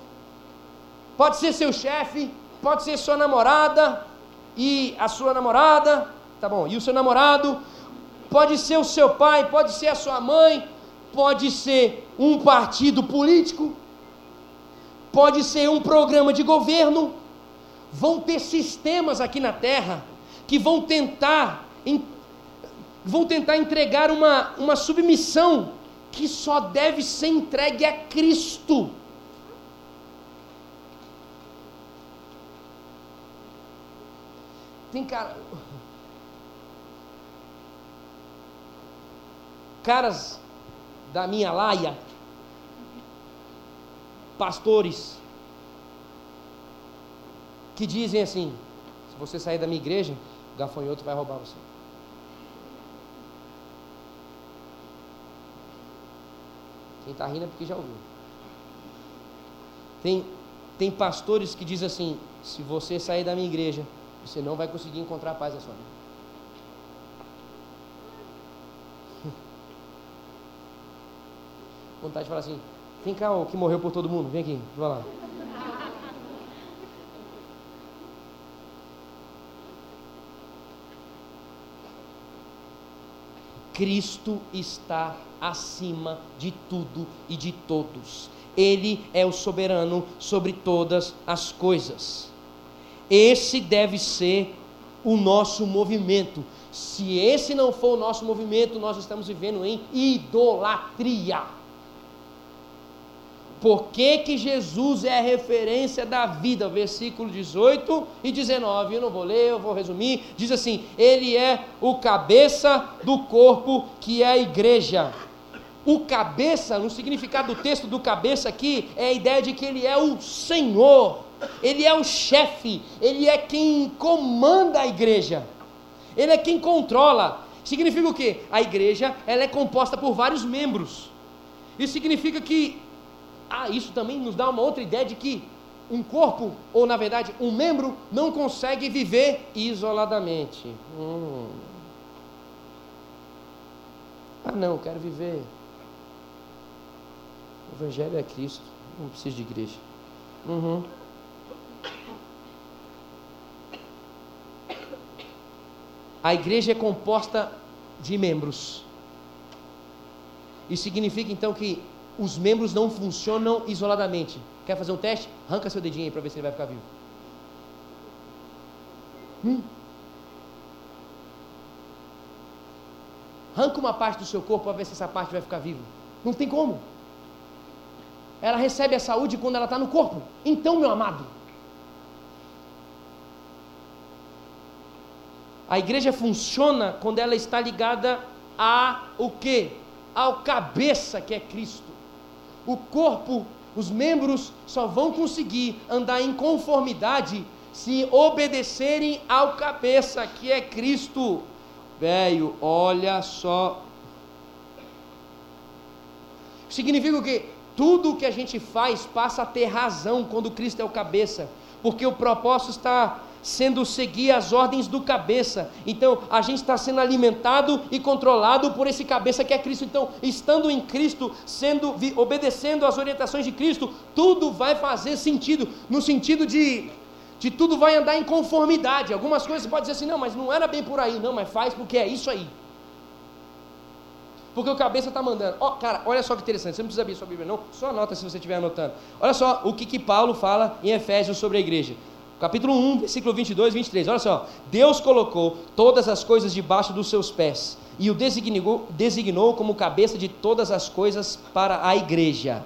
[1.18, 4.08] Pode ser seu chefe, pode ser sua namorada
[4.56, 6.08] e a sua namorada,
[6.40, 7.60] tá bom, e o seu namorado,
[8.30, 10.66] pode ser o seu pai, pode ser a sua mãe,
[11.14, 13.76] pode ser um partido político,
[15.12, 17.16] pode ser um programa de governo.
[17.92, 20.06] Vão ter sistemas aqui na terra
[20.48, 21.66] que vão tentar
[23.04, 25.74] vão tentar entregar uma, uma submissão
[26.12, 28.92] que só deve ser entregue a Cristo.
[34.92, 35.38] Tem cara.
[39.84, 40.40] Caras
[41.14, 41.98] da minha laia,
[44.38, 45.18] pastores,
[47.76, 48.54] que dizem assim:
[49.10, 50.14] se você sair da minha igreja,
[50.54, 51.56] o gafanhoto vai roubar você.
[57.04, 57.96] Quem está rindo é porque já ouviu.
[60.04, 60.24] Tem,
[60.78, 63.84] tem pastores que dizem assim: se você sair da minha igreja,
[64.26, 65.86] você não vai conseguir encontrar paz na sua vida.
[72.02, 72.60] Vontade de falar assim:
[73.04, 75.04] vem cá, o que morreu por todo mundo, vem aqui, vai lá.
[83.74, 88.30] Cristo está acima de tudo e de todos.
[88.56, 92.30] Ele é o soberano sobre todas as coisas.
[93.10, 94.56] Esse deve ser
[95.04, 96.44] o nosso movimento.
[96.72, 101.42] Se esse não for o nosso movimento, nós estamos vivendo em idolatria.
[103.60, 106.68] Por que, que Jesus é a referência da vida?
[106.68, 108.96] Versículo 18 e 19.
[108.96, 110.24] Eu não vou ler, eu vou resumir.
[110.36, 115.14] Diz assim: Ele é o cabeça do corpo que é a igreja.
[115.86, 119.86] O cabeça, no significado do texto do cabeça aqui, é a ideia de que ele
[119.86, 121.24] é o Senhor,
[121.64, 125.44] ele é o chefe, ele é quem comanda a igreja,
[126.16, 127.48] ele é quem controla.
[127.64, 128.42] Significa o quê?
[128.52, 131.10] A igreja ela é composta por vários membros.
[131.80, 132.80] Isso significa que
[133.50, 135.44] ah, isso também nos dá uma outra ideia de que
[135.90, 140.74] um corpo, ou na verdade um membro, não consegue viver isoladamente.
[140.98, 141.48] Hum.
[144.46, 145.42] Ah, não, quero viver.
[147.72, 148.64] O Evangelho é Cristo,
[149.00, 149.78] não preciso de igreja.
[150.46, 150.84] Uhum.
[156.24, 157.52] A igreja é composta
[158.02, 158.84] de membros.
[160.70, 161.82] Isso significa então que
[162.18, 164.40] os membros não funcionam isoladamente.
[164.66, 165.28] Quer fazer um teste?
[165.50, 166.82] Arranca seu dedinho aí para ver se ele vai ficar vivo.
[169.44, 169.62] Hum.
[173.56, 175.82] Arranca uma parte do seu corpo para ver se essa parte vai ficar viva.
[176.24, 176.80] Não tem como.
[178.42, 180.22] Ela recebe a saúde quando ela está no corpo.
[180.44, 181.26] Então, meu amado,
[185.70, 188.20] a igreja funciona quando ela está ligada
[188.58, 189.72] a o que?
[190.14, 191.84] Ao cabeça que é Cristo.
[192.66, 200.52] O corpo, os membros só vão conseguir andar em conformidade se obedecerem ao cabeça que
[200.52, 201.44] é Cristo.
[202.00, 203.82] Velho, olha só.
[206.70, 207.46] Significa o quê?
[207.82, 211.50] Tudo o que a gente faz passa a ter razão quando Cristo é o cabeça,
[211.82, 215.72] porque o propósito está sendo seguir as ordens do cabeça.
[215.84, 219.84] Então, a gente está sendo alimentado e controlado por esse cabeça que é Cristo.
[219.84, 226.04] Então, estando em Cristo, sendo obedecendo às orientações de Cristo, tudo vai fazer sentido, no
[226.04, 226.92] sentido de
[227.40, 229.12] de tudo vai andar em conformidade.
[229.12, 231.50] Algumas coisas você pode dizer assim, não, mas não era bem por aí, não, mas
[231.50, 232.46] faz porque é isso aí.
[234.54, 235.56] Porque o cabeça está mandando.
[235.60, 236.76] Ó, oh, cara, olha só que interessante.
[236.76, 237.60] Você não precisa abrir sua Bíblia, não.
[237.72, 238.94] Só anota se você estiver anotando.
[239.20, 241.96] Olha só o que, que Paulo fala em Efésios sobre a igreja.
[242.40, 244.08] Capítulo 1, versículo 22 e 23.
[244.08, 244.48] Olha só.
[244.70, 250.18] Deus colocou todas as coisas debaixo dos seus pés e o designou, designou como cabeça
[250.18, 252.66] de todas as coisas para a igreja,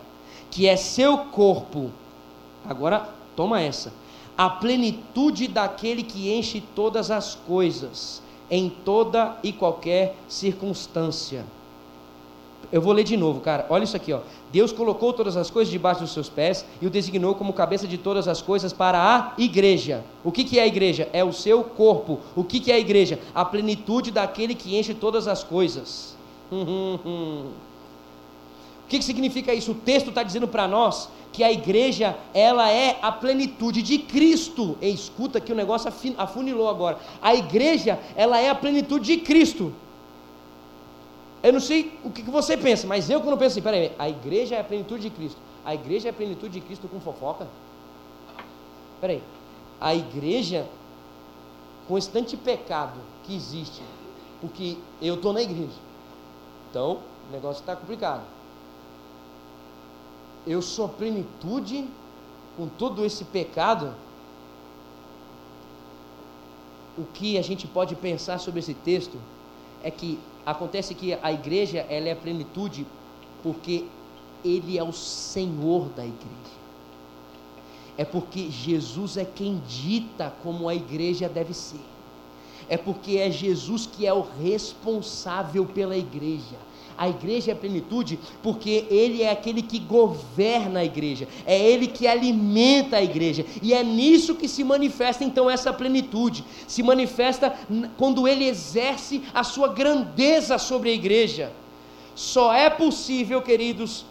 [0.50, 1.92] que é seu corpo.
[2.68, 3.92] Agora, toma essa.
[4.38, 11.46] A plenitude daquele que enche todas as coisas, em toda e qualquer circunstância.
[12.76, 13.66] Eu vou ler de novo, cara.
[13.70, 14.20] Olha isso aqui, ó.
[14.52, 17.98] Deus colocou todas as coisas debaixo dos seus pés e o designou como cabeça de
[17.98, 20.04] todas as coisas para a igreja.
[20.26, 21.08] O que, que é a igreja?
[21.14, 22.20] É o seu corpo.
[22.36, 23.18] O que, que é a igreja?
[23.34, 26.18] A plenitude daquele que enche todas as coisas.
[26.52, 27.48] o
[28.90, 29.72] que, que significa isso?
[29.72, 34.78] O texto está dizendo para nós que a igreja ela é a plenitude de Cristo.
[34.82, 36.98] E escuta que o negócio afunilou agora.
[37.22, 39.72] A igreja ela é a plenitude de Cristo.
[41.46, 44.56] Eu não sei o que você pensa, mas eu quando penso assim, peraí, a igreja
[44.56, 45.40] é a plenitude de Cristo.
[45.64, 47.48] A igreja é a plenitude de Cristo com fofoca?
[49.00, 49.22] Peraí,
[49.80, 50.66] a igreja
[51.88, 53.84] com de pecado que existe,
[54.42, 55.78] porque eu estou na igreja.
[56.72, 58.24] Então, o negócio está complicado.
[60.48, 61.88] Eu sou a plenitude
[62.58, 63.94] com todo esse pecado.
[66.98, 69.20] O que a gente pode pensar sobre esse texto
[69.84, 72.86] é que Acontece que a igreja ela é a plenitude
[73.42, 73.86] porque
[74.44, 76.56] ele é o Senhor da igreja.
[77.98, 81.80] É porque Jesus é quem dita como a igreja deve ser.
[82.68, 86.58] É porque é Jesus que é o responsável pela igreja.
[86.98, 92.08] A igreja é plenitude porque ele é aquele que governa a igreja, é ele que
[92.08, 96.44] alimenta a igreja, e é nisso que se manifesta então essa plenitude.
[96.68, 97.54] Se manifesta
[97.98, 101.52] quando ele exerce a sua grandeza sobre a igreja.
[102.16, 104.06] Só é possível, queridos,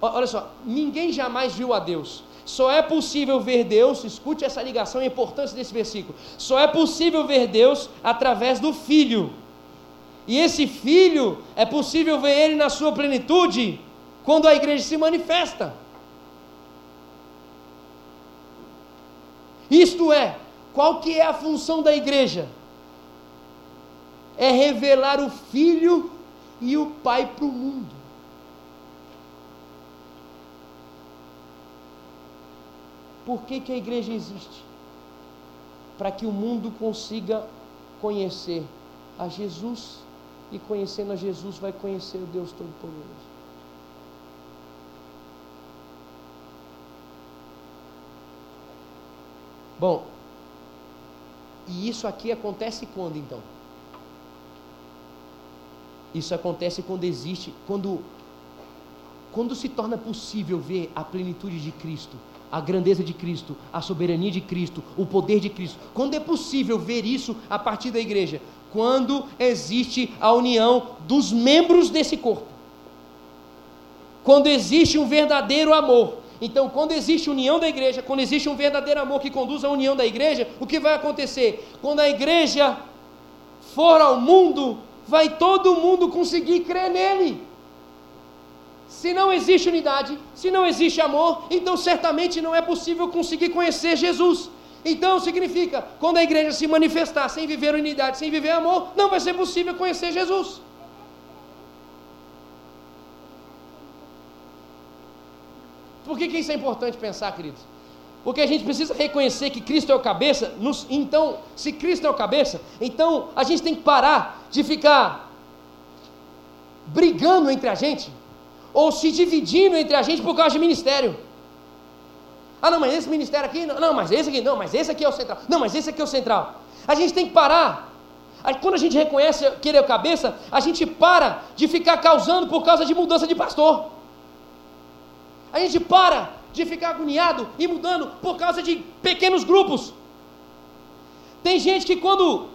[0.00, 2.24] olha só, ninguém jamais viu a Deus.
[2.46, 6.16] Só é possível ver Deus, escute essa ligação e a importância desse versículo.
[6.38, 9.32] Só é possível ver Deus através do Filho.
[10.26, 13.80] E esse filho é possível ver ele na sua plenitude
[14.24, 15.74] quando a igreja se manifesta.
[19.70, 20.36] Isto é,
[20.72, 22.48] qual que é a função da igreja?
[24.36, 26.10] É revelar o filho
[26.60, 27.94] e o pai para o mundo.
[33.24, 34.64] Por que, que a igreja existe?
[35.98, 37.46] Para que o mundo consiga
[38.00, 38.64] conhecer
[39.18, 40.05] a Jesus
[40.56, 43.36] e conhecendo a Jesus vai conhecer o Deus Todo-Poderoso.
[49.78, 50.06] Bom,
[51.68, 53.40] e isso aqui acontece quando então?
[56.14, 58.00] Isso acontece quando existe, quando
[59.32, 62.16] quando se torna possível ver a plenitude de Cristo,
[62.50, 65.78] a grandeza de Cristo, a soberania de Cristo, o poder de Cristo.
[65.92, 68.40] Quando é possível ver isso a partir da igreja?
[68.72, 72.46] Quando existe a união dos membros desse corpo.
[74.24, 76.18] Quando existe um verdadeiro amor.
[76.40, 79.96] Então, quando existe união da igreja, quando existe um verdadeiro amor que conduz à união
[79.96, 81.66] da igreja, o que vai acontecer?
[81.80, 82.76] Quando a igreja
[83.74, 87.42] for ao mundo, vai todo mundo conseguir crer nele.
[88.88, 93.96] Se não existe unidade, se não existe amor, então certamente não é possível conseguir conhecer
[93.96, 94.50] Jesus.
[94.92, 99.18] Então significa, quando a igreja se manifestar sem viver unidade, sem viver amor, não vai
[99.18, 100.60] ser possível conhecer Jesus.
[106.04, 107.60] Por que, que isso é importante pensar, queridos?
[108.22, 110.54] Porque a gente precisa reconhecer que Cristo é o cabeça.
[110.60, 115.32] Nos, então, se Cristo é o cabeça, então a gente tem que parar de ficar
[116.86, 118.08] brigando entre a gente,
[118.72, 121.25] ou se dividindo entre a gente por causa de ministério.
[122.60, 125.04] Ah, não, mas esse ministério aqui, não, não, mas esse aqui, não, mas esse aqui
[125.04, 126.62] é o central, não, mas esse aqui é o central.
[126.86, 127.92] A gente tem que parar.
[128.60, 132.46] Quando a gente reconhece que ele é o cabeça, a gente para de ficar causando
[132.46, 133.90] por causa de mudança de pastor.
[135.52, 139.92] A gente para de ficar agoniado e mudando por causa de pequenos grupos.
[141.42, 142.48] Tem gente que quando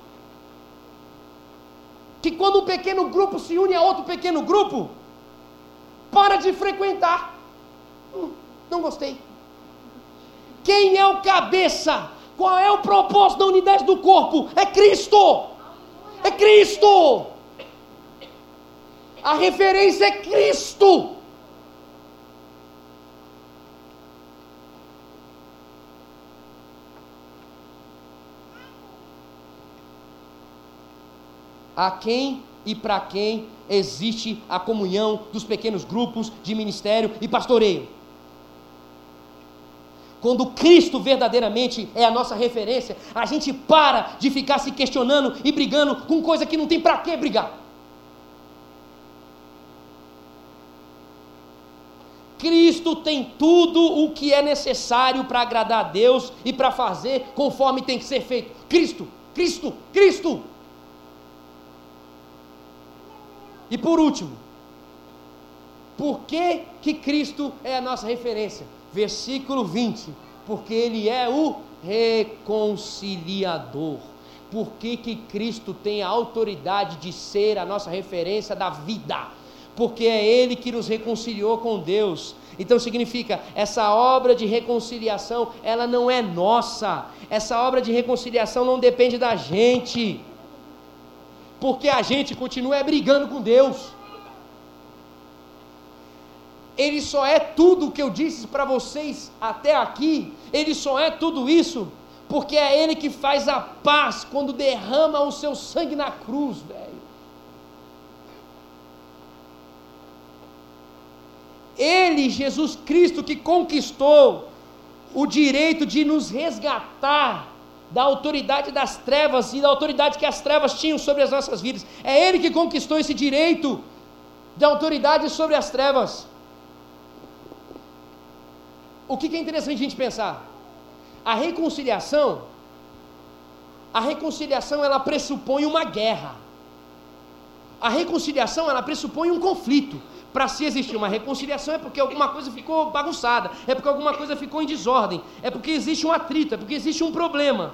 [2.21, 4.89] que quando um pequeno grupo se une a outro pequeno grupo,
[6.11, 7.35] para de frequentar.
[8.13, 8.31] Hum,
[8.69, 9.19] não gostei.
[10.63, 12.11] Quem é o cabeça?
[12.37, 14.49] Qual é o propósito da unidade do corpo?
[14.55, 15.45] É Cristo.
[16.23, 17.27] É Cristo.
[19.23, 21.21] A referência é Cristo.
[31.75, 37.87] a quem e para quem existe a comunhão dos pequenos grupos de ministério e pastoreio.
[40.21, 45.51] Quando Cristo verdadeiramente é a nossa referência, a gente para de ficar se questionando e
[45.51, 47.59] brigando com coisa que não tem para que brigar.
[52.37, 57.81] Cristo tem tudo o que é necessário para agradar a Deus e para fazer conforme
[57.81, 58.51] tem que ser feito.
[58.67, 60.43] Cristo, Cristo, Cristo.
[63.69, 64.35] E por último,
[65.97, 68.65] por que, que Cristo é a nossa referência?
[68.93, 70.09] Versículo 20:
[70.45, 73.97] porque Ele é o reconciliador.
[74.49, 79.27] Por que, que Cristo tem a autoridade de ser a nossa referência da vida?
[79.75, 82.35] Porque é Ele que nos reconciliou com Deus.
[82.59, 87.05] Então significa, essa obra de reconciliação, ela não é nossa.
[87.29, 90.19] Essa obra de reconciliação não depende da gente
[91.61, 93.93] porque a gente continua brigando com Deus.
[96.77, 101.11] Ele só é tudo o que eu disse para vocês até aqui, ele só é
[101.11, 101.91] tudo isso,
[102.27, 107.01] porque é Ele que faz a paz quando derrama o seu sangue na cruz, velho.
[111.77, 114.49] Ele, Jesus Cristo, que conquistou
[115.13, 117.49] o direito de nos resgatar
[117.89, 121.85] da autoridade das trevas e da autoridade que as trevas tinham sobre as nossas vidas.
[122.01, 123.83] É Ele que conquistou esse direito
[124.55, 126.30] de autoridade sobre as trevas.
[129.11, 130.41] O que é interessante a gente pensar?
[131.25, 132.43] A reconciliação,
[133.93, 136.35] a reconciliação ela pressupõe uma guerra.
[137.81, 140.01] A reconciliação ela pressupõe um conflito.
[140.31, 144.33] Para se existir uma reconciliação é porque alguma coisa ficou bagunçada, é porque alguma coisa
[144.37, 147.73] ficou em desordem, é porque existe um atrito, é porque existe um problema.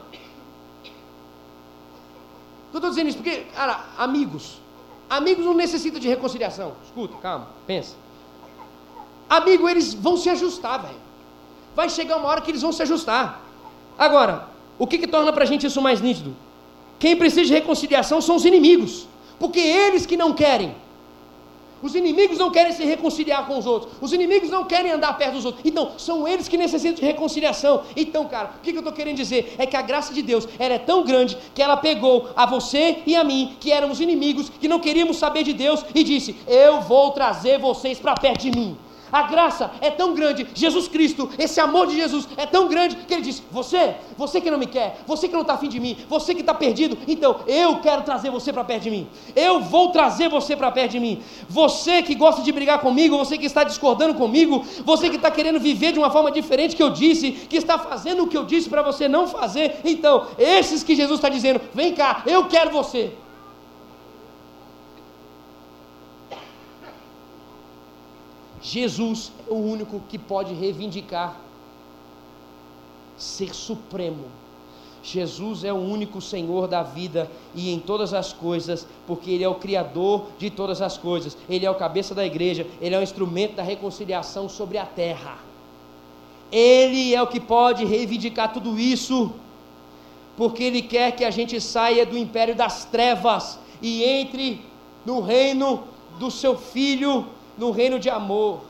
[2.74, 4.60] Eu estou dizendo isso porque, cara, amigos,
[5.08, 6.74] amigos não necessitam de reconciliação.
[6.84, 7.96] Escuta, calma, pensa.
[9.30, 11.07] Amigo, eles vão se ajustar, velho.
[11.78, 13.40] Vai chegar uma hora que eles vão se ajustar.
[14.00, 14.48] Agora,
[14.80, 16.36] o que, que torna para a gente isso mais nítido?
[16.98, 19.08] Quem precisa de reconciliação são os inimigos,
[19.38, 20.74] porque eles que não querem.
[21.80, 23.94] Os inimigos não querem se reconciliar com os outros.
[24.02, 25.64] Os inimigos não querem andar perto dos outros.
[25.64, 27.84] Então, são eles que necessitam de reconciliação.
[27.96, 29.54] Então, cara, o que, eu estou querendo dizer?
[29.60, 33.04] É que a graça de Deus ela é tão grande que ela pegou a você
[33.06, 36.82] e a mim, que éramos inimigos, que não queríamos saber de Deus, e disse: Eu
[36.82, 38.76] vou trazer vocês para perto de mim.
[39.12, 43.14] A graça é tão grande, Jesus Cristo, esse amor de Jesus é tão grande que
[43.14, 45.98] ele diz: Você, você que não me quer, você que não está afim de mim,
[46.10, 49.08] você que está perdido, então eu quero trazer você para perto de mim.
[49.36, 51.22] Eu vou trazer você para perto de mim.
[51.48, 55.60] Você que gosta de brigar comigo, você que está discordando comigo, você que está querendo
[55.60, 58.70] viver de uma forma diferente que eu disse, que está fazendo o que eu disse
[58.70, 63.14] para você não fazer, então, esses que Jesus está dizendo: Vem cá, eu quero você.
[68.62, 71.40] Jesus é o único que pode reivindicar
[73.18, 74.26] ser supremo.
[75.04, 79.48] Jesus é o único Senhor da vida e em todas as coisas, porque Ele é
[79.48, 83.04] o Criador de todas as coisas, Ele é o cabeça da igreja, Ele é o
[83.04, 85.38] instrumento da reconciliação sobre a terra.
[86.52, 89.32] Ele é o que pode reivindicar tudo isso,
[90.36, 94.62] porque Ele quer que a gente saia do império das trevas e entre
[95.06, 95.84] no reino
[96.20, 97.26] do Seu Filho
[97.58, 98.62] no reino de amor.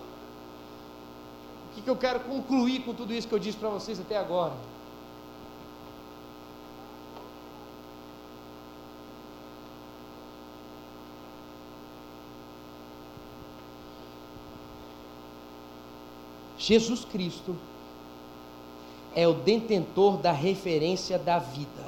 [1.71, 4.17] O que, que eu quero concluir com tudo isso que eu disse para vocês até
[4.17, 4.53] agora?
[16.57, 17.55] Jesus Cristo
[19.15, 21.85] é o detentor da referência da vida.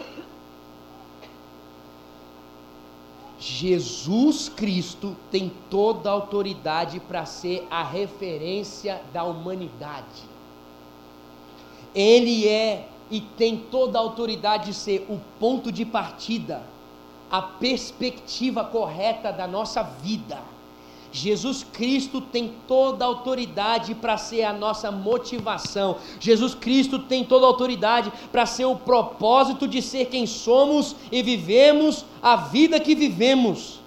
[3.60, 10.24] Jesus Cristo tem toda a autoridade para ser a referência da humanidade.
[11.94, 16.64] Ele é e tem toda a autoridade de ser o ponto de partida,
[17.30, 20.40] a perspectiva correta da nossa vida.
[21.12, 25.98] Jesus Cristo tem toda a autoridade para ser a nossa motivação.
[26.20, 31.24] Jesus Cristo tem toda a autoridade para ser o propósito de ser quem somos e
[31.24, 33.80] vivemos a vida que vivemos.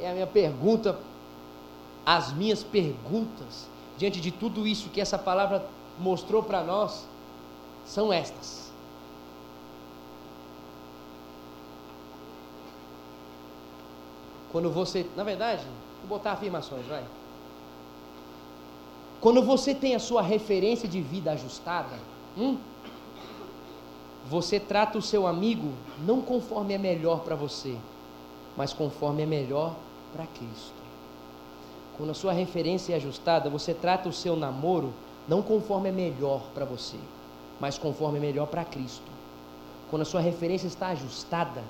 [0.00, 0.98] É a minha pergunta,
[2.04, 5.66] as minhas perguntas, diante de tudo isso que essa palavra
[5.98, 7.06] mostrou para nós,
[7.86, 8.63] são estas
[14.54, 15.64] Quando você, na verdade,
[16.00, 17.02] vou botar afirmações, vai.
[19.20, 21.98] Quando você tem a sua referência de vida ajustada,
[22.38, 22.56] hum,
[24.30, 25.72] você trata o seu amigo
[26.06, 27.76] não conforme é melhor para você,
[28.56, 29.74] mas conforme é melhor
[30.12, 30.84] para Cristo.
[31.98, 34.94] Quando a sua referência é ajustada, você trata o seu namoro
[35.26, 36.98] não conforme é melhor para você,
[37.58, 39.10] mas conforme é melhor para Cristo.
[39.90, 41.64] Quando a sua referência está ajustada,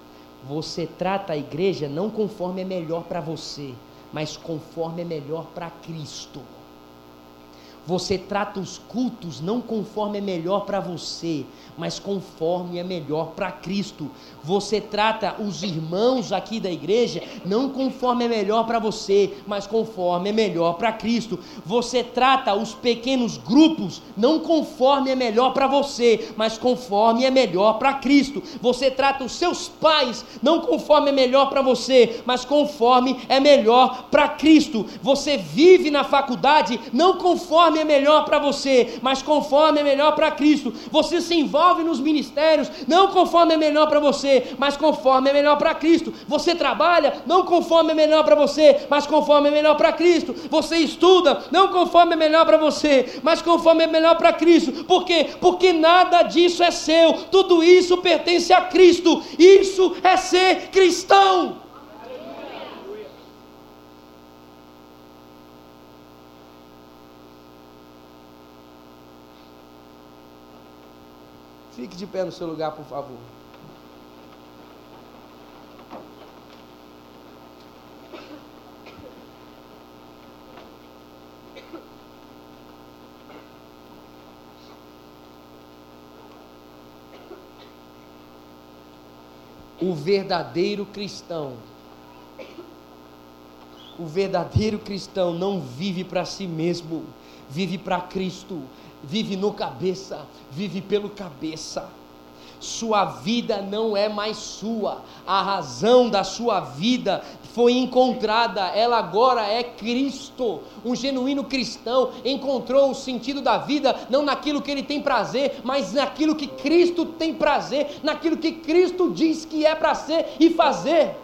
[0.47, 3.75] você trata a igreja não conforme é melhor para você,
[4.13, 6.41] mas conforme é melhor para Cristo.
[7.87, 11.45] Você trata os cultos não conforme é melhor para você,
[11.77, 14.11] mas conforme é melhor para Cristo.
[14.43, 20.31] Você trata os irmãos aqui da igreja não conforme é melhor para você, mas conforme
[20.31, 21.39] é melhor para Cristo.
[21.65, 27.75] Você trata os pequenos grupos não conforme é melhor para você, mas conforme é melhor
[27.75, 28.43] para Cristo.
[28.63, 34.05] Você trata os seus pais não conforme é melhor para você, mas conforme é melhor
[34.11, 34.87] para Cristo.
[35.03, 40.31] Você vive na faculdade não conforme é melhor para você, mas conforme é melhor para
[40.31, 40.73] Cristo.
[40.91, 45.33] Você se envolve envolve nos ministérios, não conforme é melhor para você, mas conforme é
[45.33, 46.13] melhor para Cristo.
[46.29, 50.35] Você trabalha, não conforme é melhor para você, mas conforme é melhor para Cristo.
[50.51, 54.85] Você estuda, não conforme é melhor para você, mas conforme é melhor para Cristo.
[54.85, 55.29] Por quê?
[55.41, 59.23] Porque nada disso é seu, tudo isso pertence a Cristo.
[59.39, 61.64] Isso é ser cristão.
[71.85, 73.19] Fique de pé no seu lugar, por favor.
[89.79, 91.59] O verdadeiro cristão,
[93.99, 97.05] o verdadeiro cristão não vive para si mesmo,
[97.51, 98.63] vive para Cristo
[99.07, 101.89] vive no cabeça, vive pelo cabeça.
[102.61, 109.43] Sua vida não é mais sua, a razão da sua vida foi encontrada, ela agora
[109.43, 110.61] é Cristo.
[110.83, 115.93] Um genuíno cristão encontrou o sentido da vida não naquilo que ele tem prazer, mas
[115.93, 121.24] naquilo que Cristo tem prazer, naquilo que Cristo diz que é para ser e fazer.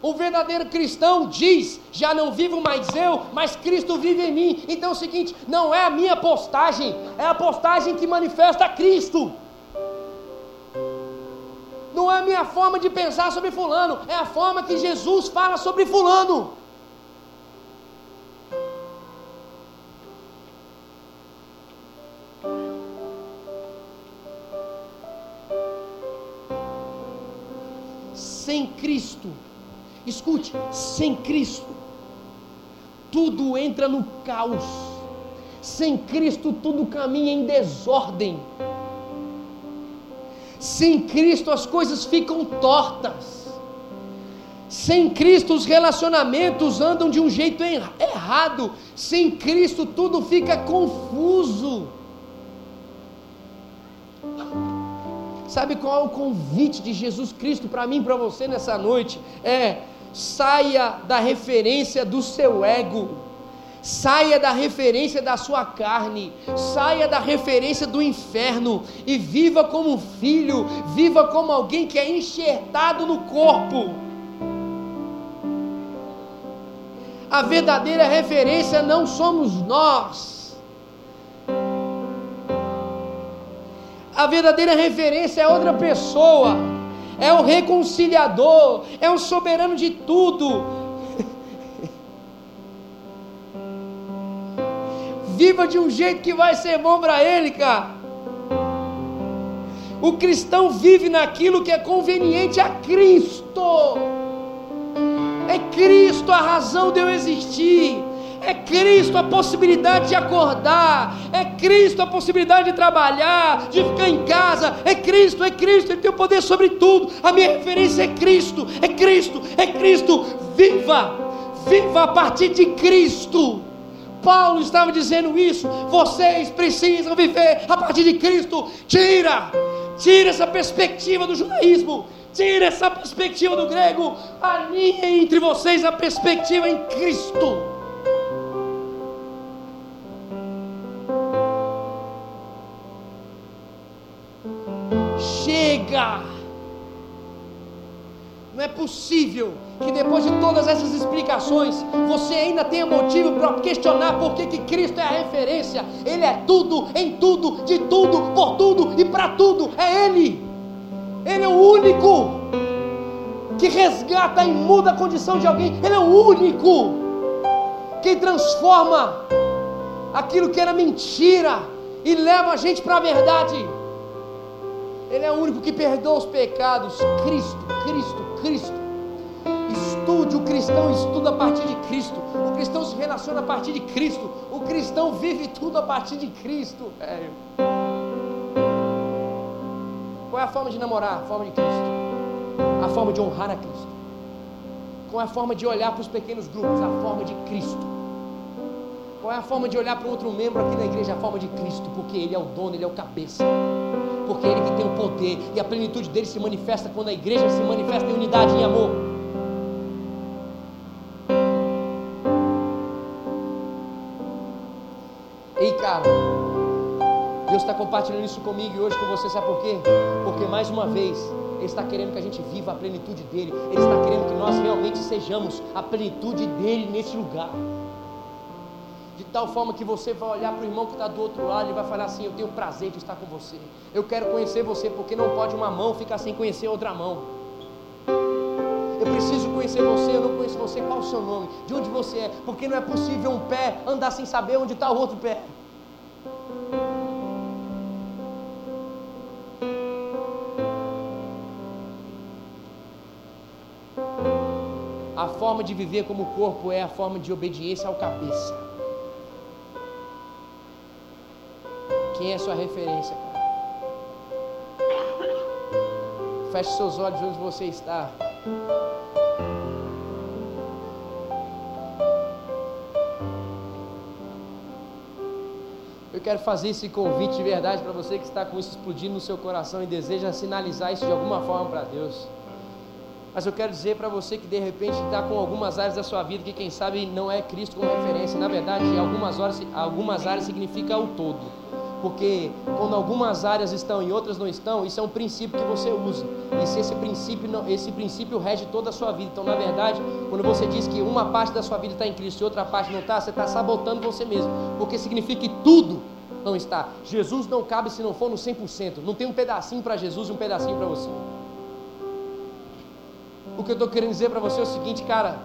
[0.00, 4.64] O verdadeiro cristão diz: já não vivo mais eu, mas Cristo vive em mim.
[4.68, 9.32] Então é o seguinte: não é a minha postagem, é a postagem que manifesta Cristo.
[11.92, 15.56] Não é a minha forma de pensar sobre Fulano, é a forma que Jesus fala
[15.56, 16.56] sobre Fulano.
[28.14, 29.28] Sem Cristo
[30.08, 31.66] Escute, sem Cristo,
[33.10, 34.64] tudo entra no caos.
[35.60, 38.38] Sem Cristo, tudo caminha em desordem.
[40.58, 43.48] Sem Cristo, as coisas ficam tortas.
[44.68, 48.72] Sem Cristo, os relacionamentos andam de um jeito errado.
[48.94, 51.88] Sem Cristo, tudo fica confuso.
[55.48, 59.18] Sabe qual é o convite de Jesus Cristo para mim e para você nessa noite?
[59.42, 59.82] É
[60.12, 63.18] saia da referência do seu ego,
[63.82, 69.98] saia da referência da sua carne, saia da referência do inferno e viva como um
[69.98, 73.94] filho, viva como alguém que é enxertado no corpo.
[77.30, 80.56] A verdadeira referência não somos nós.
[84.16, 86.77] A verdadeira referência é outra pessoa
[87.20, 90.64] é o reconciliador, é o soberano de tudo.
[95.36, 97.98] Viva de um jeito que vai ser bom para ele, cara.
[100.00, 103.98] O cristão vive naquilo que é conveniente a Cristo.
[105.48, 108.00] É Cristo a razão de eu existir.
[108.48, 111.14] É Cristo a possibilidade de acordar.
[111.34, 114.74] É Cristo a possibilidade de trabalhar, de ficar em casa.
[114.86, 115.92] É Cristo, é Cristo.
[115.92, 117.12] Ele tem o poder sobre tudo.
[117.22, 118.66] A minha referência é Cristo.
[118.80, 120.24] É Cristo, é Cristo.
[120.56, 121.14] Viva,
[121.68, 123.60] viva a partir de Cristo.
[124.22, 125.68] Paulo estava dizendo isso.
[125.90, 128.70] Vocês precisam viver a partir de Cristo.
[128.86, 129.52] Tira,
[129.98, 132.06] tira essa perspectiva do judaísmo.
[132.32, 134.16] Tira essa perspectiva do grego.
[134.40, 137.77] Alinhe entre vocês a perspectiva em Cristo.
[145.48, 146.20] Chega.
[148.54, 154.18] Não é possível que depois de todas essas explicações, você ainda tenha motivo para questionar
[154.18, 155.84] por que, que Cristo é a referência.
[156.04, 159.70] Ele é tudo, em tudo, de tudo, por tudo e para tudo.
[159.78, 160.42] É Ele.
[161.24, 162.40] Ele é o único
[163.58, 165.78] que resgata e muda a condição de alguém.
[165.82, 166.94] Ele é o único
[168.02, 169.24] que transforma
[170.12, 171.62] aquilo que era mentira
[172.04, 173.77] e leva a gente para a verdade.
[175.10, 176.98] Ele é o único que perdoa os pecados.
[177.24, 178.78] Cristo, Cristo, Cristo.
[179.70, 182.16] Estude, o cristão estuda a partir de Cristo.
[182.16, 184.30] O cristão se relaciona a partir de Cristo.
[184.52, 186.92] O cristão vive tudo a partir de Cristo.
[187.00, 187.30] É.
[190.30, 191.22] Qual é a forma de namorar?
[191.22, 192.84] A forma de Cristo.
[192.84, 193.88] A forma de honrar a Cristo.
[195.10, 196.80] Qual é a forma de olhar para os pequenos grupos?
[196.82, 197.98] A forma de Cristo.
[199.22, 201.14] Qual é a forma de olhar para outro membro aqui na igreja?
[201.14, 203.44] A forma de Cristo, porque Ele é o dono, Ele é o cabeça
[204.28, 207.12] porque é Ele que tem o poder, e a plenitude dele se manifesta quando a
[207.12, 208.90] igreja se manifesta em unidade e em amor.
[215.56, 216.04] Ei, cara,
[217.48, 219.78] Deus está compartilhando isso comigo e hoje com você, sabe por quê?
[220.24, 221.18] Porque mais uma vez,
[221.56, 224.56] Ele está querendo que a gente viva a plenitude dele, Ele está querendo que nós
[224.58, 227.50] realmente sejamos a plenitude dele nesse lugar
[229.28, 231.72] tal forma que você vai olhar para o irmão que está do outro lado e
[231.72, 233.56] vai falar assim: Eu tenho prazer de estar com você,
[233.94, 237.38] eu quero conhecer você, porque não pode uma mão ficar sem conhecer outra mão.
[239.00, 242.18] Eu preciso conhecer você, eu não conheço você, qual o seu nome, de onde você
[242.18, 245.42] é, porque não é possível um pé andar sem saber onde está o outro pé.
[255.16, 258.67] A forma de viver como corpo é a forma de obediência ao cabeça.
[262.18, 263.16] Quem é sua referência?
[266.50, 268.10] Feche seus olhos onde você está.
[276.12, 279.20] Eu quero fazer esse convite de verdade para você que está com isso explodindo no
[279.20, 282.26] seu coração e deseja sinalizar isso de alguma forma para Deus.
[283.32, 286.24] Mas eu quero dizer para você que de repente está com algumas áreas da sua
[286.24, 288.40] vida que quem sabe não é Cristo como referência.
[288.40, 291.68] Na verdade, algumas, horas, algumas áreas significa o todo
[292.00, 295.90] porque quando algumas áreas estão e outras não estão, isso é um princípio que você
[295.90, 296.24] usa.
[296.62, 299.30] E se esse princípio, não, esse princípio rege toda a sua vida.
[299.32, 302.40] Então, na verdade, quando você diz que uma parte da sua vida está em Cristo
[302.40, 306.00] e outra parte não está, você está sabotando você mesmo, porque significa que tudo
[306.44, 306.88] não está.
[307.04, 308.98] Jesus não cabe se não for no 100%.
[309.04, 311.08] Não tem um pedacinho para Jesus e um pedacinho para você.
[313.56, 315.38] O que eu estou querendo dizer para você é o seguinte, cara.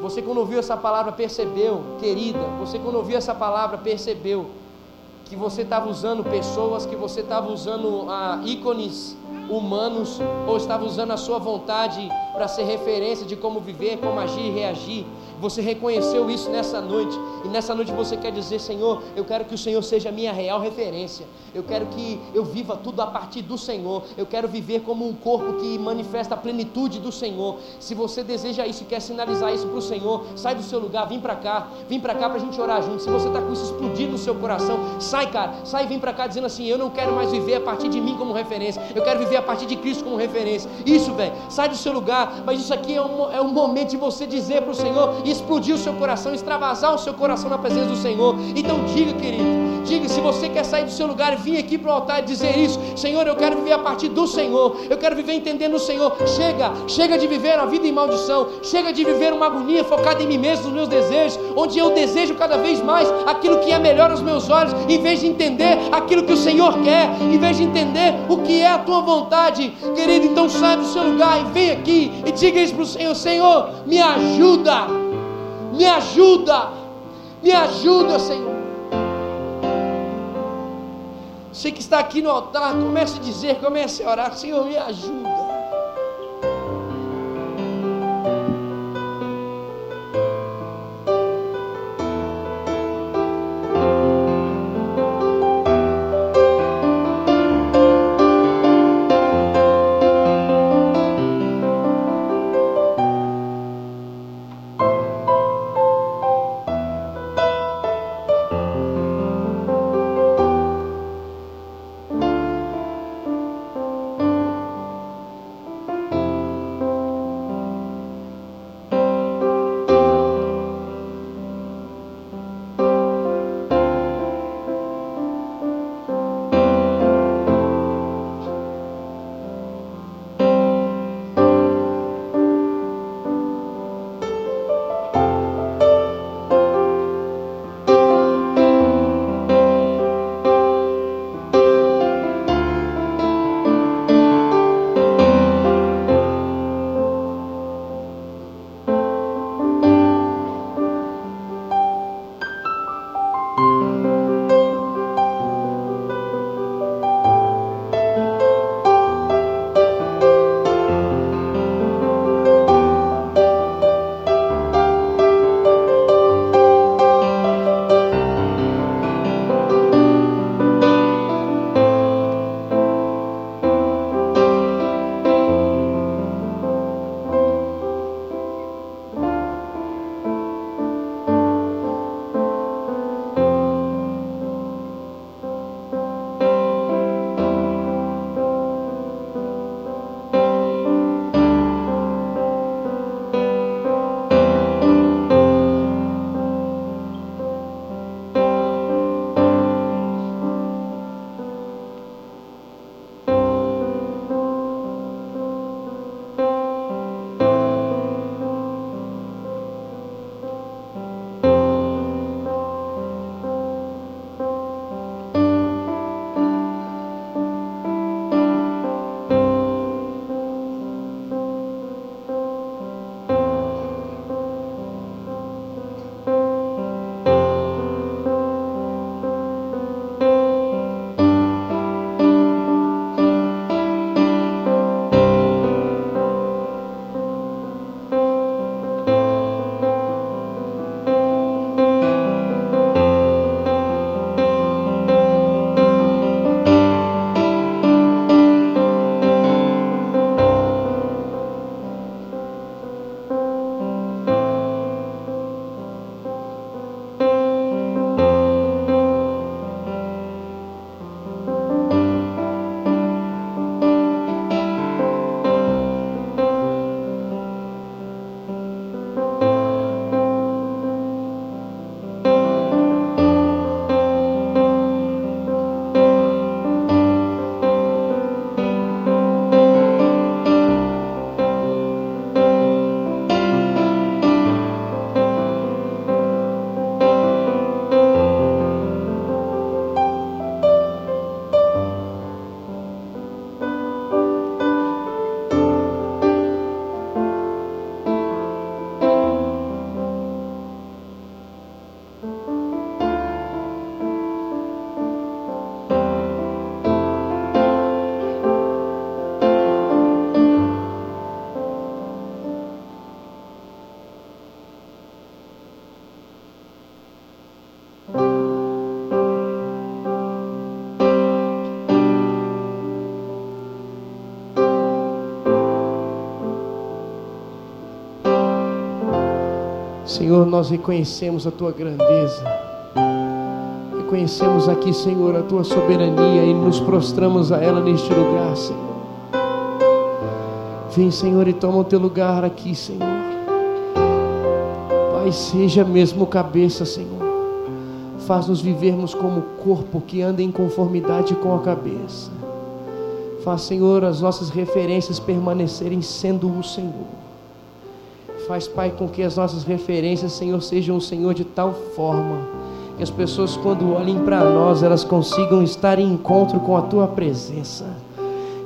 [0.00, 4.46] Você quando ouviu essa palavra percebeu, querida, você quando ouviu essa palavra percebeu
[5.30, 9.16] que você estava usando pessoas, que você estava usando ah, ícones
[9.48, 14.46] humanos, ou estava usando a sua vontade para ser referência de como viver, como agir
[14.46, 15.06] e reagir.
[15.40, 19.54] Você reconheceu isso nessa noite, e nessa noite você quer dizer: Senhor, eu quero que
[19.54, 23.40] o Senhor seja a minha real referência, eu quero que eu viva tudo a partir
[23.42, 27.58] do Senhor, eu quero viver como um corpo que manifesta a plenitude do Senhor.
[27.78, 31.06] Se você deseja isso e quer sinalizar isso para o Senhor, sai do seu lugar,
[31.08, 33.02] vem para cá, vem para cá para a gente orar junto.
[33.02, 36.12] Se você está com isso explodindo no seu coração, sai, cara, sai e vem para
[36.12, 39.02] cá dizendo assim: Eu não quero mais viver a partir de mim como referência, eu
[39.02, 40.70] quero viver a partir de Cristo como referência.
[40.84, 43.96] Isso, velho, sai do seu lugar, mas isso aqui é um, é um momento de
[43.96, 47.86] você dizer para o Senhor explodir o seu coração, extravasar o seu coração na presença
[47.86, 48.34] do Senhor.
[48.56, 49.44] Então diga, querido,
[49.84, 52.56] diga se você quer sair do seu lugar vir aqui para o altar e dizer
[52.58, 56.16] isso, Senhor, eu quero viver a partir do Senhor, eu quero viver entendendo o Senhor.
[56.26, 60.26] Chega, chega de viver a vida em maldição, chega de viver uma agonia focada em
[60.26, 64.10] mim mesmo, nos meus desejos, onde eu desejo cada vez mais aquilo que é melhor
[64.10, 67.64] aos meus olhos, em vez de entender aquilo que o Senhor quer, em vez de
[67.64, 69.09] entender o que é a tua vontade,
[69.94, 70.26] querido.
[70.26, 73.86] Então sai do seu lugar e vem aqui e diga isso para o Senhor: Senhor,
[73.86, 75.00] me ajuda
[75.80, 76.72] me ajuda,
[77.42, 78.60] me ajuda, Senhor.
[81.50, 85.49] Você que está aqui no altar, comece a dizer, comece a orar, Senhor, me ajuda.
[330.30, 332.44] Senhor, nós reconhecemos a tua grandeza.
[333.96, 338.94] Reconhecemos aqui, Senhor, a tua soberania e nos prostramos a ela neste lugar, Senhor.
[340.94, 343.00] Vem, Senhor, e toma o teu lugar aqui, Senhor.
[345.14, 347.24] Pai, seja mesmo cabeça, Senhor.
[348.20, 352.30] Faz-nos vivermos como corpo que anda em conformidade com a cabeça.
[353.42, 357.29] Faz, Senhor, as nossas referências permanecerem sendo o Senhor.
[358.50, 362.48] Faz, Pai, com que as nossas referências, Senhor, sejam o Senhor de tal forma
[362.96, 367.06] que as pessoas, quando olhem para nós, elas consigam estar em encontro com a Tua
[367.06, 367.86] presença.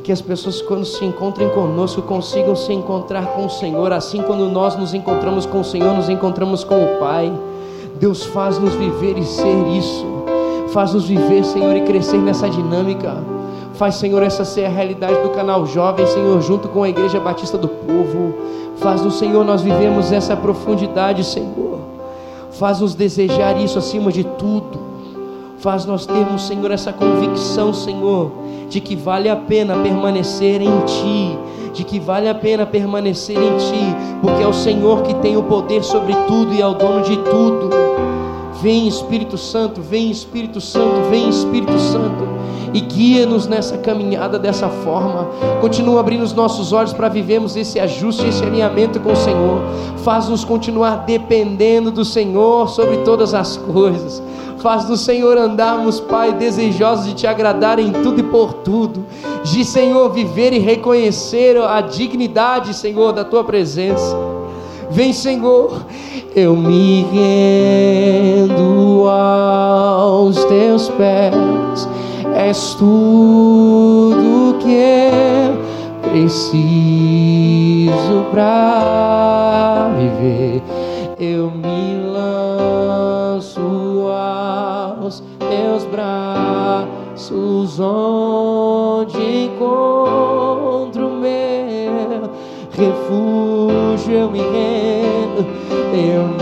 [0.03, 3.93] Que as pessoas, quando se encontrem conosco, consigam se encontrar com o Senhor.
[3.93, 7.31] Assim, quando nós nos encontramos com o Senhor, nos encontramos com o Pai.
[8.01, 10.15] Deus faz-nos viver e ser isso
[10.75, 13.34] Faz-nos viver, Senhor, e crescer nessa dinâmica.
[13.75, 17.59] Faz, Senhor, essa ser a realidade do canal Jovem, Senhor, junto com a Igreja Batista
[17.59, 18.35] do Povo.
[18.77, 21.81] Faz no Senhor nós vivemos essa profundidade, Senhor.
[22.53, 24.79] Faz-nos desejar isso acima de tudo.
[25.59, 28.31] Faz nós termos, Senhor, essa convicção, Senhor,
[28.69, 31.39] de que vale a pena permanecer em Ti,
[31.73, 35.43] de que vale a pena permanecer em Ti, porque é o Senhor que tem o
[35.43, 37.71] poder sobre tudo e é o dono de tudo.
[38.63, 42.34] Vem Espírito Santo, vem Espírito Santo, vem Espírito Santo
[42.75, 45.29] e guia-nos nessa caminhada dessa forma.
[45.61, 49.63] Continua abrindo os nossos olhos para vivermos esse ajuste, esse alinhamento com o Senhor.
[49.99, 54.21] Faz-nos continuar dependendo do Senhor sobre todas as coisas.
[54.59, 59.05] Faz do Senhor andarmos, Pai, desejosos de te agradar em tudo e por tudo.
[59.45, 64.17] De Senhor viver e reconhecer a dignidade, Senhor, da tua presença.
[64.91, 65.85] Vem, Senhor,
[66.35, 67.07] eu me
[68.43, 71.89] rendo aos teus pés.
[72.35, 75.57] És tudo que eu
[76.11, 77.15] preciso
[78.33, 80.61] para viver.
[81.19, 83.61] Eu me lanço
[84.11, 92.31] aos teus braços, onde encontro meu
[92.73, 94.13] refúgio.
[94.13, 95.47] Eu me rendo,
[95.95, 96.34] eu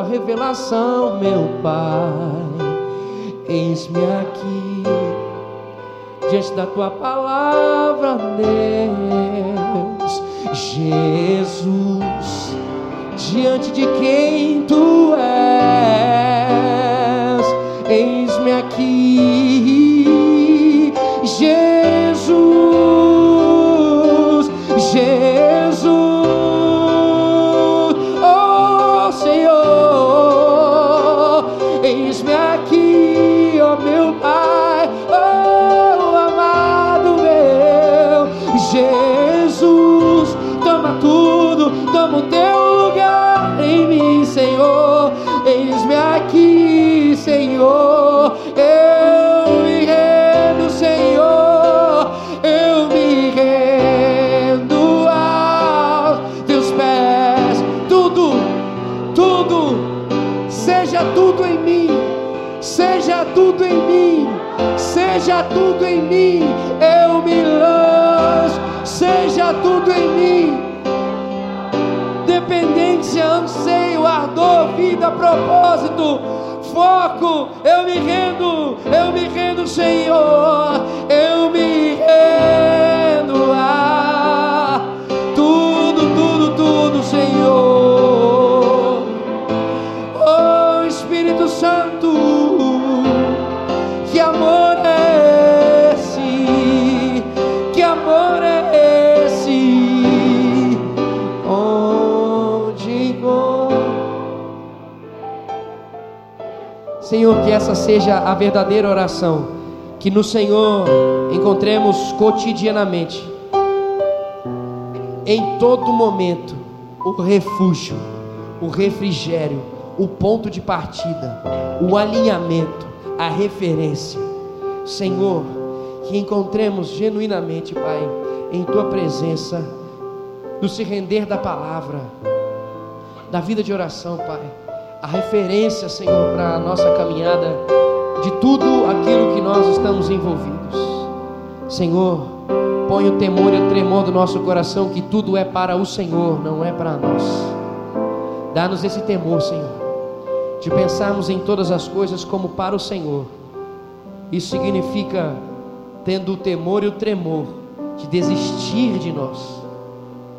[0.00, 2.08] tua revelação, meu Pai,
[3.46, 4.82] eis-me aqui,
[6.30, 10.22] diante da tua palavra, Deus,
[10.52, 11.76] Jesus,
[13.30, 16.40] diante de quem tu és,
[17.90, 19.79] eis-me aqui,
[65.52, 66.40] tudo em mim,
[66.80, 70.70] eu me lanço, seja tudo em mim
[72.40, 76.20] dependência, anseio, ardor, vida, propósito,
[76.72, 77.48] foco.
[77.64, 80.79] Eu me rendo, eu me rendo, Senhor.
[107.30, 109.48] Senhor, que essa seja a verdadeira oração,
[110.00, 110.84] que no Senhor
[111.32, 113.24] encontremos cotidianamente,
[115.24, 116.56] em todo momento,
[116.98, 117.96] o refúgio,
[118.60, 119.62] o refrigério,
[119.96, 124.20] o ponto de partida, o alinhamento, a referência.
[124.84, 125.44] Senhor,
[126.08, 128.08] que encontremos genuinamente, Pai,
[128.50, 129.64] em Tua presença,
[130.60, 132.00] no se render da palavra,
[133.30, 134.40] da vida de oração, Pai,
[135.02, 137.56] a referência, Senhor, para a nossa caminhada,
[138.22, 140.76] de tudo aquilo que nós estamos envolvidos.
[141.68, 142.26] Senhor,
[142.86, 146.42] põe o temor e o tremor do nosso coração que tudo é para o Senhor,
[146.44, 147.22] não é para nós.
[148.52, 149.70] Dá-nos esse temor, Senhor,
[150.60, 153.24] de pensarmos em todas as coisas como para o Senhor.
[154.30, 155.34] Isso significa
[156.04, 157.46] tendo o temor e o tremor
[157.96, 159.62] de desistir de nós,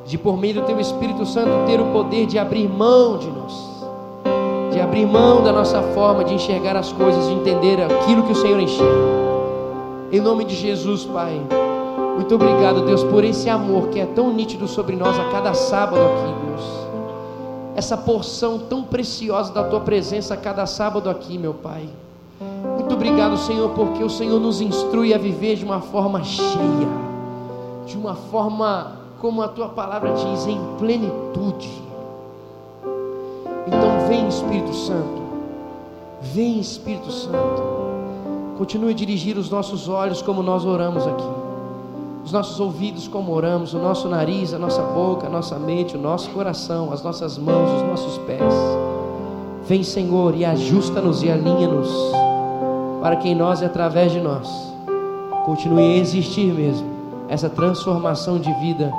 [0.05, 3.70] de por meio do Teu Espírito Santo ter o poder de abrir mão de nós,
[4.91, 8.59] abrir mão da nossa forma de enxergar as coisas, de entender aquilo que o Senhor
[8.59, 8.91] enxerga.
[10.11, 11.41] Em nome de Jesus, Pai.
[12.17, 16.01] Muito obrigado, Deus, por esse amor que é tão nítido sobre nós a cada sábado
[16.01, 16.61] aqui, Deus.
[17.73, 21.87] essa porção tão preciosa da tua presença a cada sábado aqui, meu Pai.
[22.75, 26.89] Muito obrigado, Senhor, porque o Senhor nos instrui a viver de uma forma cheia,
[27.85, 31.90] de uma forma, como a tua palavra diz, em plenitude.
[34.11, 35.21] Vem Espírito Santo,
[36.21, 37.63] vem Espírito Santo,
[38.57, 41.23] continue a dirigir os nossos olhos como nós oramos aqui
[42.21, 45.99] os nossos ouvidos como oramos, o nosso nariz, a nossa boca, a nossa mente, o
[45.99, 48.53] nosso coração, as nossas mãos, os nossos pés.
[49.65, 51.89] Vem, Senhor, e ajusta-nos e alinha-nos
[53.01, 54.47] para que em nós e através de nós
[55.45, 56.87] continue a existir mesmo
[57.29, 58.91] essa transformação de vida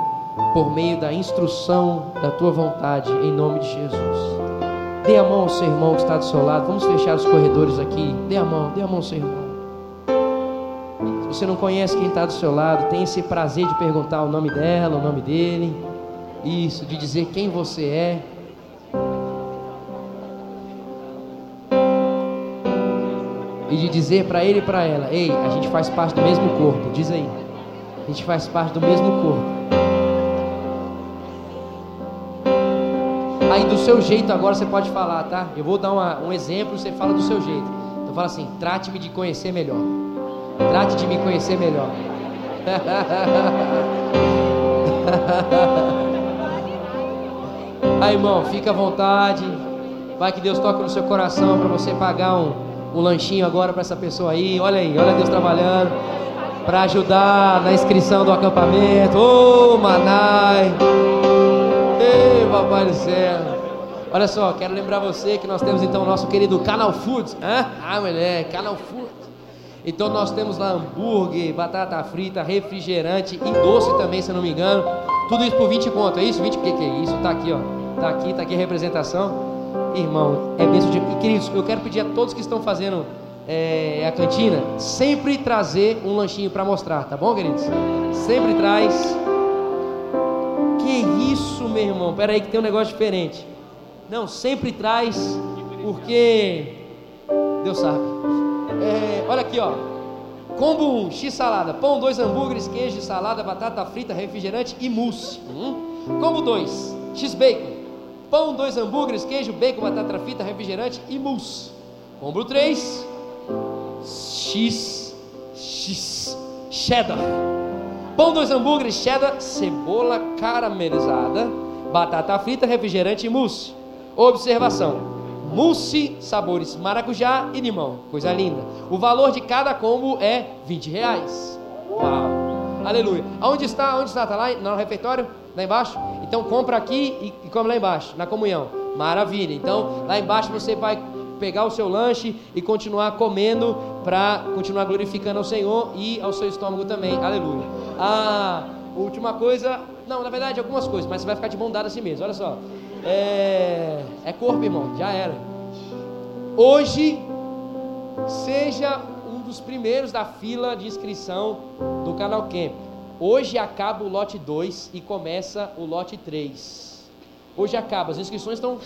[0.55, 4.52] por meio da instrução da tua vontade, em nome de Jesus.
[5.05, 6.67] Dê a mão ao seu irmão que está do seu lado.
[6.67, 8.15] Vamos fechar os corredores aqui.
[8.29, 9.43] Dê a mão, dê a mão ao seu irmão
[11.33, 14.51] você não conhece quem está do seu lado, tem esse prazer de perguntar o nome
[14.51, 15.75] dela, o nome dele,
[16.45, 18.19] isso, de dizer quem você é.
[23.71, 26.47] E de dizer para ele e para ela: Ei, a gente faz parte do mesmo
[26.51, 26.91] corpo.
[26.93, 27.27] Diz aí.
[28.03, 29.62] A gente faz parte do mesmo corpo.
[33.53, 35.45] Aí do seu jeito agora você pode falar, tá?
[35.55, 37.69] Eu vou dar uma, um exemplo, você fala do seu jeito.
[38.01, 39.77] Então fala assim: trate-me de conhecer melhor.
[40.71, 41.87] Trate de me conhecer melhor.
[48.01, 49.45] Aí, irmão, fica à vontade.
[50.17, 52.53] Vai que Deus toca no seu coração para você pagar um,
[52.95, 54.59] um lanchinho agora para essa pessoa aí.
[54.59, 55.91] Olha aí, olha Deus trabalhando
[56.65, 59.15] para ajudar na inscrição do acampamento.
[59.15, 60.73] Ô, oh, Manai!
[64.11, 67.35] Olha só, quero lembrar você que nós temos então o nosso querido Canal Foods.
[67.41, 67.65] Hã?
[67.83, 69.11] Ah, mulher, Canal Foods.
[69.85, 74.83] Então nós temos lá hambúrguer, batata frita, refrigerante e doce também, se não me engano.
[75.29, 76.41] Tudo isso por 20 conto, é isso?
[76.41, 77.17] 20, o que, que é isso?
[77.23, 77.59] Tá aqui, ó.
[77.99, 79.53] Tá aqui, tá aqui a representação.
[79.95, 80.99] Irmão, é mesmo de...
[80.99, 83.05] E queridos, eu quero pedir a todos que estão fazendo
[83.47, 87.63] é, a cantina, sempre trazer um lanchinho para mostrar, tá bom, queridos?
[88.13, 89.17] Sempre traz.
[91.73, 92.13] Meu irmão?
[92.13, 93.43] Pera aí que tem um negócio diferente.
[94.07, 95.17] Não, sempre traz,
[95.81, 96.75] porque
[97.63, 97.97] Deus sabe.
[98.83, 99.73] É, olha aqui, ó.
[100.57, 105.39] Combo 1, X salada, pão, dois hambúrgueres, queijo, salada, batata frita, refrigerante e mousse.
[105.49, 106.19] Hum.
[106.21, 107.71] Combo 2, X bacon,
[108.29, 111.71] pão, dois hambúrgueres, queijo, bacon, batata frita, refrigerante e mousse.
[112.19, 113.07] Combo 3,
[114.03, 115.15] X,
[115.55, 116.37] X,
[116.69, 117.17] cheddar.
[118.15, 121.47] Pão, dois hambúrgueres, cheddar, cebola caramelizada,
[121.91, 123.73] batata frita, refrigerante e mousse.
[124.15, 124.97] Observação:
[125.51, 127.99] mousse, sabores maracujá e limão.
[128.11, 128.61] Coisa linda.
[128.91, 131.59] O valor de cada combo é 20 reais.
[131.89, 132.85] Uau!
[132.85, 133.23] Aleluia.
[133.41, 133.97] Aonde está?
[133.97, 134.23] Onde está?
[134.23, 135.25] Está lá no refeitório?
[135.55, 135.97] Lá embaixo?
[136.21, 138.67] Então compra aqui e, e come lá embaixo, na comunhão.
[138.95, 139.53] Maravilha.
[139.53, 141.01] Então lá embaixo você vai
[141.39, 146.47] pegar o seu lanche e continuar comendo para continuar glorificando ao Senhor e ao seu
[146.47, 147.15] estômago também.
[147.15, 147.65] Aleluia.
[147.99, 152.01] A última coisa, não, na verdade algumas coisas, mas você vai ficar de bondade assim
[152.01, 152.23] mesmo.
[152.23, 152.57] Olha só.
[153.05, 155.33] É, é corpo, irmão, já era.
[156.55, 157.19] Hoje,
[158.45, 161.57] seja um dos primeiros da fila de inscrição
[162.05, 162.73] do canal Camp.
[163.19, 167.09] Hoje acaba o lote 2 e começa o lote 3.
[167.55, 168.79] Hoje acaba, as inscrições estão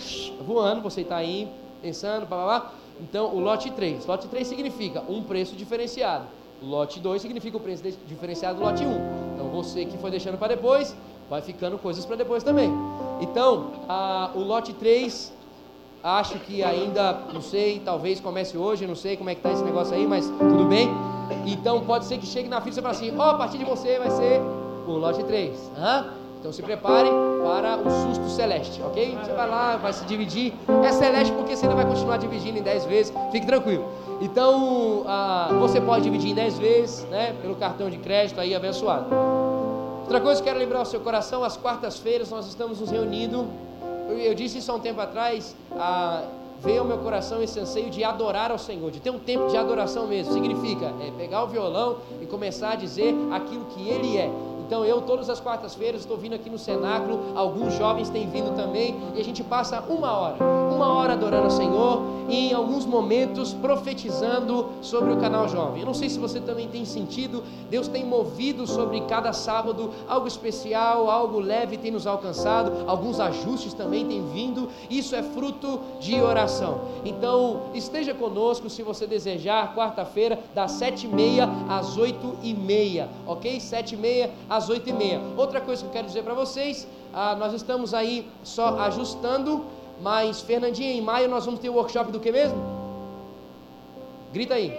[0.46, 1.48] voando, você está aí
[1.80, 2.72] pensando, blá.
[3.00, 4.06] Então, o lote 3.
[4.06, 6.26] Lote 3 significa um preço diferenciado.
[6.62, 9.34] Lote 2 significa o preço diferenciado do lote 1.
[9.34, 10.94] Então, você que foi deixando para depois,
[11.30, 12.70] vai ficando coisas para depois também.
[13.20, 15.32] Então, a, o lote 3,
[16.02, 19.62] acho que ainda, não sei, talvez comece hoje, não sei como é que está esse
[19.62, 20.88] negócio aí, mas tudo bem.
[21.46, 23.64] Então, pode ser que chegue na fila e fale assim, ó, oh, a partir de
[23.64, 24.40] você vai ser
[24.86, 25.70] o lote 3.
[25.76, 26.12] Hã?
[26.38, 27.08] Então se prepare
[27.42, 29.18] para o susto celeste, ok?
[29.22, 30.54] Você vai lá, vai se dividir.
[30.84, 33.84] É celeste porque você ainda vai continuar dividindo em 10 vezes, fique tranquilo.
[34.20, 37.34] Então, ah, você pode dividir em 10 vezes, né?
[37.42, 39.06] Pelo cartão de crédito aí abençoado.
[40.02, 43.46] Outra coisa que quero lembrar ao seu coração, às quartas-feiras nós estamos nos reunindo.
[44.08, 46.22] Eu, eu, disse isso há um tempo atrás, a,
[46.60, 49.56] veio ao meu coração esse anseio de adorar ao Senhor, de ter um tempo de
[49.56, 50.32] adoração mesmo.
[50.32, 54.30] Significa é, pegar o violão e começar a dizer aquilo que Ele é.
[54.68, 58.94] Então eu todas as quartas-feiras estou vindo aqui no cenáculo, alguns jovens têm vindo também,
[59.14, 63.54] e a gente passa uma hora, uma hora adorando ao Senhor e em alguns momentos
[63.54, 65.80] profetizando sobre o canal jovem.
[65.80, 70.28] Eu não sei se você também tem sentido, Deus tem movido sobre cada sábado algo
[70.28, 74.68] especial, algo leve tem nos alcançado, alguns ajustes também têm vindo.
[74.90, 76.82] Isso é fruto de oração.
[77.06, 83.08] Então esteja conosco se você desejar, quarta-feira, das sete e meia às oito e meia,
[83.26, 83.58] ok?
[83.60, 85.20] Sete e meia às às oito e meia.
[85.36, 89.64] Outra coisa que eu quero dizer para vocês, ah, nós estamos aí só ajustando
[90.00, 92.58] Mas, Fernandinha, em maio nós vamos ter o workshop do que mesmo?
[94.32, 94.72] Grita aí.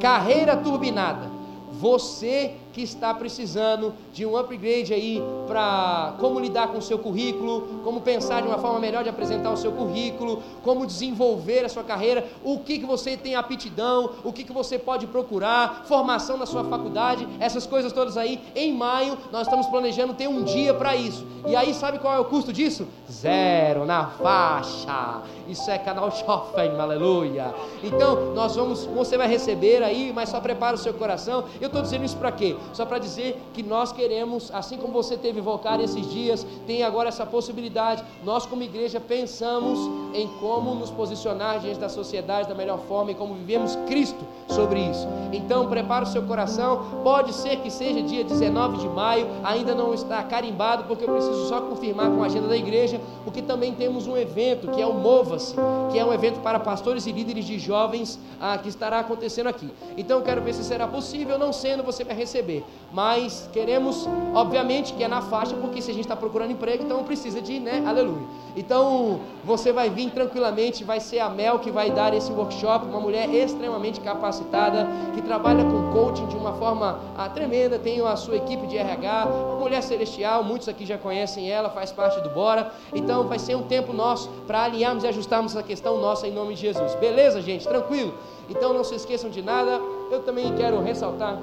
[0.00, 1.30] Carreira turbinada.
[1.72, 7.80] Você que está precisando de um upgrade aí para como lidar com o seu currículo,
[7.82, 11.82] como pensar de uma forma melhor de apresentar o seu currículo, como desenvolver a sua
[11.82, 16.46] carreira, o que, que você tem aptidão, o que, que você pode procurar, formação na
[16.46, 18.40] sua faculdade, essas coisas todas aí.
[18.54, 21.26] Em maio nós estamos planejando ter um dia para isso.
[21.48, 22.86] E aí sabe qual é o custo disso?
[23.10, 25.22] Zero na faixa.
[25.48, 27.52] Isso é canal shopping, aleluia.
[27.82, 31.44] Então nós vamos, você vai receber aí, mas só prepara o seu coração.
[31.60, 32.54] Eu estou dizendo isso para quê?
[32.72, 37.08] Só para dizer que nós queremos, assim como você teve vocar esses dias, tem agora
[37.08, 38.04] essa possibilidade.
[38.24, 39.78] Nós, como igreja, pensamos
[40.14, 44.80] em como nos posicionar diante da sociedade da melhor forma e como vivemos Cristo sobre
[44.80, 45.06] isso.
[45.32, 47.00] Então, prepara o seu coração.
[47.02, 51.48] Pode ser que seja dia 19 de maio, ainda não está carimbado, porque eu preciso
[51.48, 54.94] só confirmar com a agenda da igreja, porque também temos um evento que é o
[54.94, 55.54] Mova-se,
[55.92, 59.68] que é um evento para pastores e líderes de jovens ah, que estará acontecendo aqui.
[59.96, 62.47] Então, quero ver se será possível, não sendo, você vai receber
[62.92, 67.04] mas queremos, obviamente, que é na faixa, porque se a gente está procurando emprego, então
[67.04, 67.84] precisa de, né?
[67.86, 68.26] Aleluia.
[68.56, 73.00] Então você vai vir tranquilamente, vai ser a Mel que vai dar esse workshop, uma
[73.00, 78.36] mulher extremamente capacitada, que trabalha com coaching de uma forma ah, tremenda, tem a sua
[78.36, 82.72] equipe de RH, uma mulher celestial, muitos aqui já conhecem ela, faz parte do Bora.
[82.94, 86.54] Então vai ser um tempo nosso para alinharmos e ajustarmos essa questão nossa em nome
[86.54, 86.94] de Jesus.
[86.94, 87.68] Beleza, gente?
[87.68, 88.14] Tranquilo?
[88.48, 89.80] Então não se esqueçam de nada.
[90.10, 91.38] Eu também quero ressaltar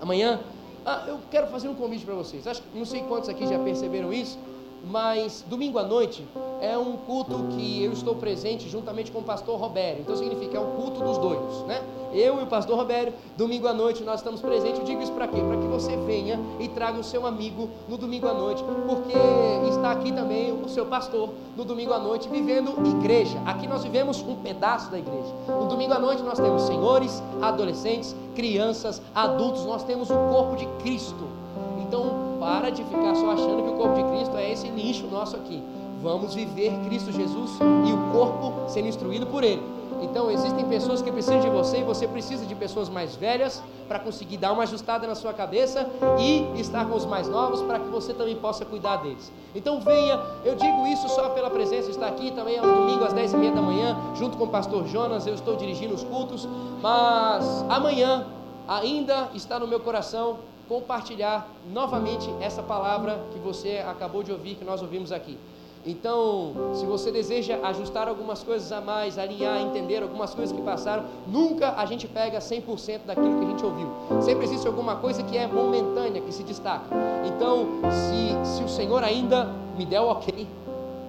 [0.00, 0.40] amanhã.
[0.84, 2.46] Ah, eu quero fazer um convite para vocês.
[2.46, 4.38] Acho, não sei quantos aqui já perceberam isso,
[4.84, 6.26] mas domingo à noite
[6.60, 10.00] é um culto que eu estou presente juntamente com o pastor Robério.
[10.00, 11.82] Então significa é um culto dos doidos, né?
[12.12, 14.80] Eu e o pastor Robério, domingo à noite nós estamos presentes.
[14.80, 15.40] Eu digo isso para quê?
[15.40, 19.16] Para que você venha e traga o seu amigo no domingo à noite, porque
[19.68, 23.38] está aqui também o seu pastor no domingo à noite vivendo igreja.
[23.46, 25.32] Aqui nós vivemos um pedaço da igreja.
[25.48, 30.66] No domingo à noite nós temos senhores, adolescentes, crianças, adultos, nós temos o corpo de
[30.82, 31.28] Cristo.
[31.80, 35.36] Então, para de ficar só achando que o corpo de Cristo é esse nicho nosso
[35.36, 35.62] aqui.
[36.02, 39.62] Vamos viver Cristo Jesus e o corpo sendo instruído por Ele.
[40.02, 43.98] Então, existem pessoas que precisam de você e você precisa de pessoas mais velhas para
[43.98, 45.86] conseguir dar uma ajustada na sua cabeça
[46.18, 49.30] e estar com os mais novos para que você também possa cuidar deles.
[49.54, 53.12] Então, venha, eu digo isso só pela presença, está aqui também é um domingo às
[53.12, 56.48] 10 e meia da manhã, junto com o pastor Jonas, eu estou dirigindo os cultos,
[56.80, 58.26] mas amanhã
[58.66, 60.38] ainda está no meu coração
[60.70, 65.36] compartilhar novamente essa palavra que você acabou de ouvir, que nós ouvimos aqui.
[65.84, 71.04] Então, se você deseja ajustar algumas coisas a mais, alinhar, entender algumas coisas que passaram,
[71.26, 73.88] nunca a gente pega 100% daquilo que a gente ouviu.
[74.20, 76.84] Sempre existe alguma coisa que é momentânea, que se destaca.
[77.26, 80.46] Então, se, se o Senhor ainda me der o ok,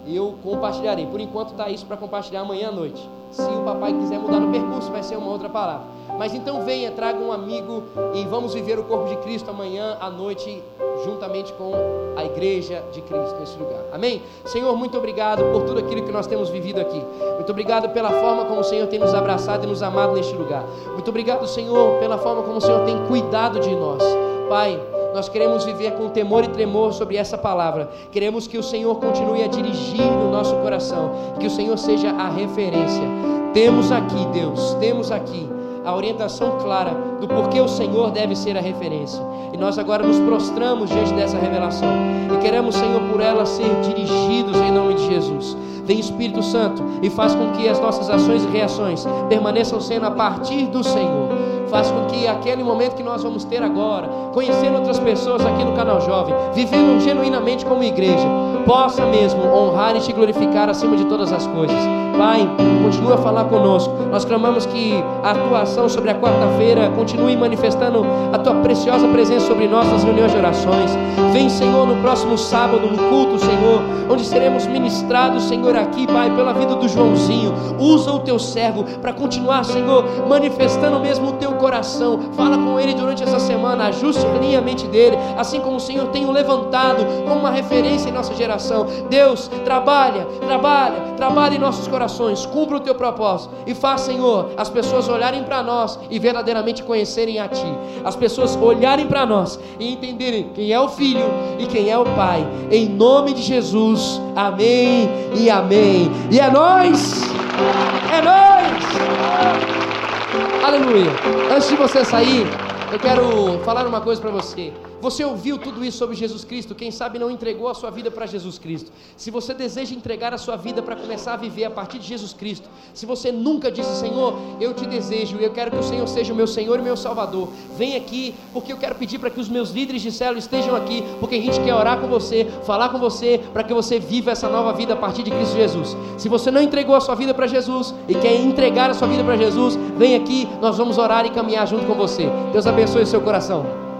[0.07, 1.05] eu compartilharei.
[1.05, 3.07] Por enquanto está isso para compartilhar amanhã à noite.
[3.29, 5.85] Se o papai quiser mudar no percurso, vai ser uma outra palavra.
[6.17, 7.83] Mas então venha, traga um amigo
[8.13, 10.61] e vamos viver o corpo de Cristo amanhã à noite,
[11.03, 11.73] juntamente com
[12.15, 13.81] a igreja de Cristo nesse lugar.
[13.91, 14.21] Amém?
[14.45, 17.01] Senhor, muito obrigado por tudo aquilo que nós temos vivido aqui.
[17.35, 20.63] Muito obrigado pela forma como o Senhor tem nos abraçado e nos amado neste lugar.
[20.93, 24.03] Muito obrigado, Senhor, pela forma como o Senhor tem cuidado de nós.
[24.47, 24.79] Pai,
[25.13, 27.89] nós queremos viver com temor e tremor sobre essa palavra.
[28.11, 32.29] Queremos que o Senhor continue a dirigir no nosso coração, que o Senhor seja a
[32.29, 33.03] referência.
[33.53, 35.49] Temos aqui, Deus, temos aqui
[35.83, 39.21] a orientação clara do porquê o Senhor deve ser a referência.
[39.53, 41.89] E nós agora nos prostramos diante dessa revelação
[42.33, 45.57] e queremos, Senhor, por ela ser dirigidos em nome de Jesus.
[45.83, 50.11] Vem Espírito Santo e faz com que as nossas ações e reações permaneçam sendo a
[50.11, 51.50] partir do Senhor.
[51.71, 55.71] Faz com que aquele momento que nós vamos ter agora, conhecendo outras pessoas aqui no
[55.71, 58.27] canal Jovem, vivendo genuinamente como igreja,
[58.65, 61.77] possa mesmo honrar e te glorificar acima de todas as coisas.
[62.17, 62.47] Pai,
[62.83, 63.93] continua a falar conosco.
[64.11, 69.67] Nós clamamos que a atuação sobre a quarta-feira continue manifestando a tua preciosa presença sobre
[69.67, 70.91] nós nas reuniões de orações.
[71.31, 76.53] Vem, Senhor, no próximo sábado, no culto, Senhor, onde seremos ministrados, Senhor, aqui, Pai, pela
[76.53, 77.53] vida do Joãozinho.
[77.79, 82.19] Usa o teu servo para continuar, Senhor, manifestando mesmo o teu coração.
[82.33, 86.25] Fala com ele durante essa semana, ajuste a mente dele, assim como o Senhor tem
[86.25, 88.87] o levantado como uma referência em nossa geração.
[89.09, 94.69] Deus, trabalha, trabalha, trabalha em nossos corações, cumpra o teu propósito e faz, Senhor, as
[94.69, 97.65] pessoas olharem para nós e verdadeiramente conhecerem a Ti.
[98.03, 101.25] As pessoas olharem para nós e entenderem quem é o Filho
[101.59, 102.45] e quem é o Pai.
[102.71, 105.07] Em nome de Jesus, amém
[105.37, 106.11] e amém.
[106.31, 107.21] E é nós,
[108.11, 109.80] é nós.
[110.63, 111.09] Aleluia.
[111.51, 112.45] Antes de você sair,
[112.91, 114.71] eu quero falar uma coisa para você.
[115.01, 116.75] Você ouviu tudo isso sobre Jesus Cristo?
[116.75, 118.91] Quem sabe não entregou a sua vida para Jesus Cristo?
[119.17, 122.33] Se você deseja entregar a sua vida para começar a viver a partir de Jesus
[122.33, 126.31] Cristo, se você nunca disse, Senhor, eu te desejo, eu quero que o Senhor seja
[126.31, 129.49] o meu Senhor e meu Salvador, vem aqui, porque eu quero pedir para que os
[129.49, 132.99] meus líderes de célula estejam aqui, porque a gente quer orar com você, falar com
[132.99, 135.97] você, para que você viva essa nova vida a partir de Cristo Jesus.
[136.17, 139.23] Se você não entregou a sua vida para Jesus e quer entregar a sua vida
[139.23, 142.29] para Jesus, vem aqui, nós vamos orar e caminhar junto com você.
[142.51, 143.90] Deus abençoe o seu coração.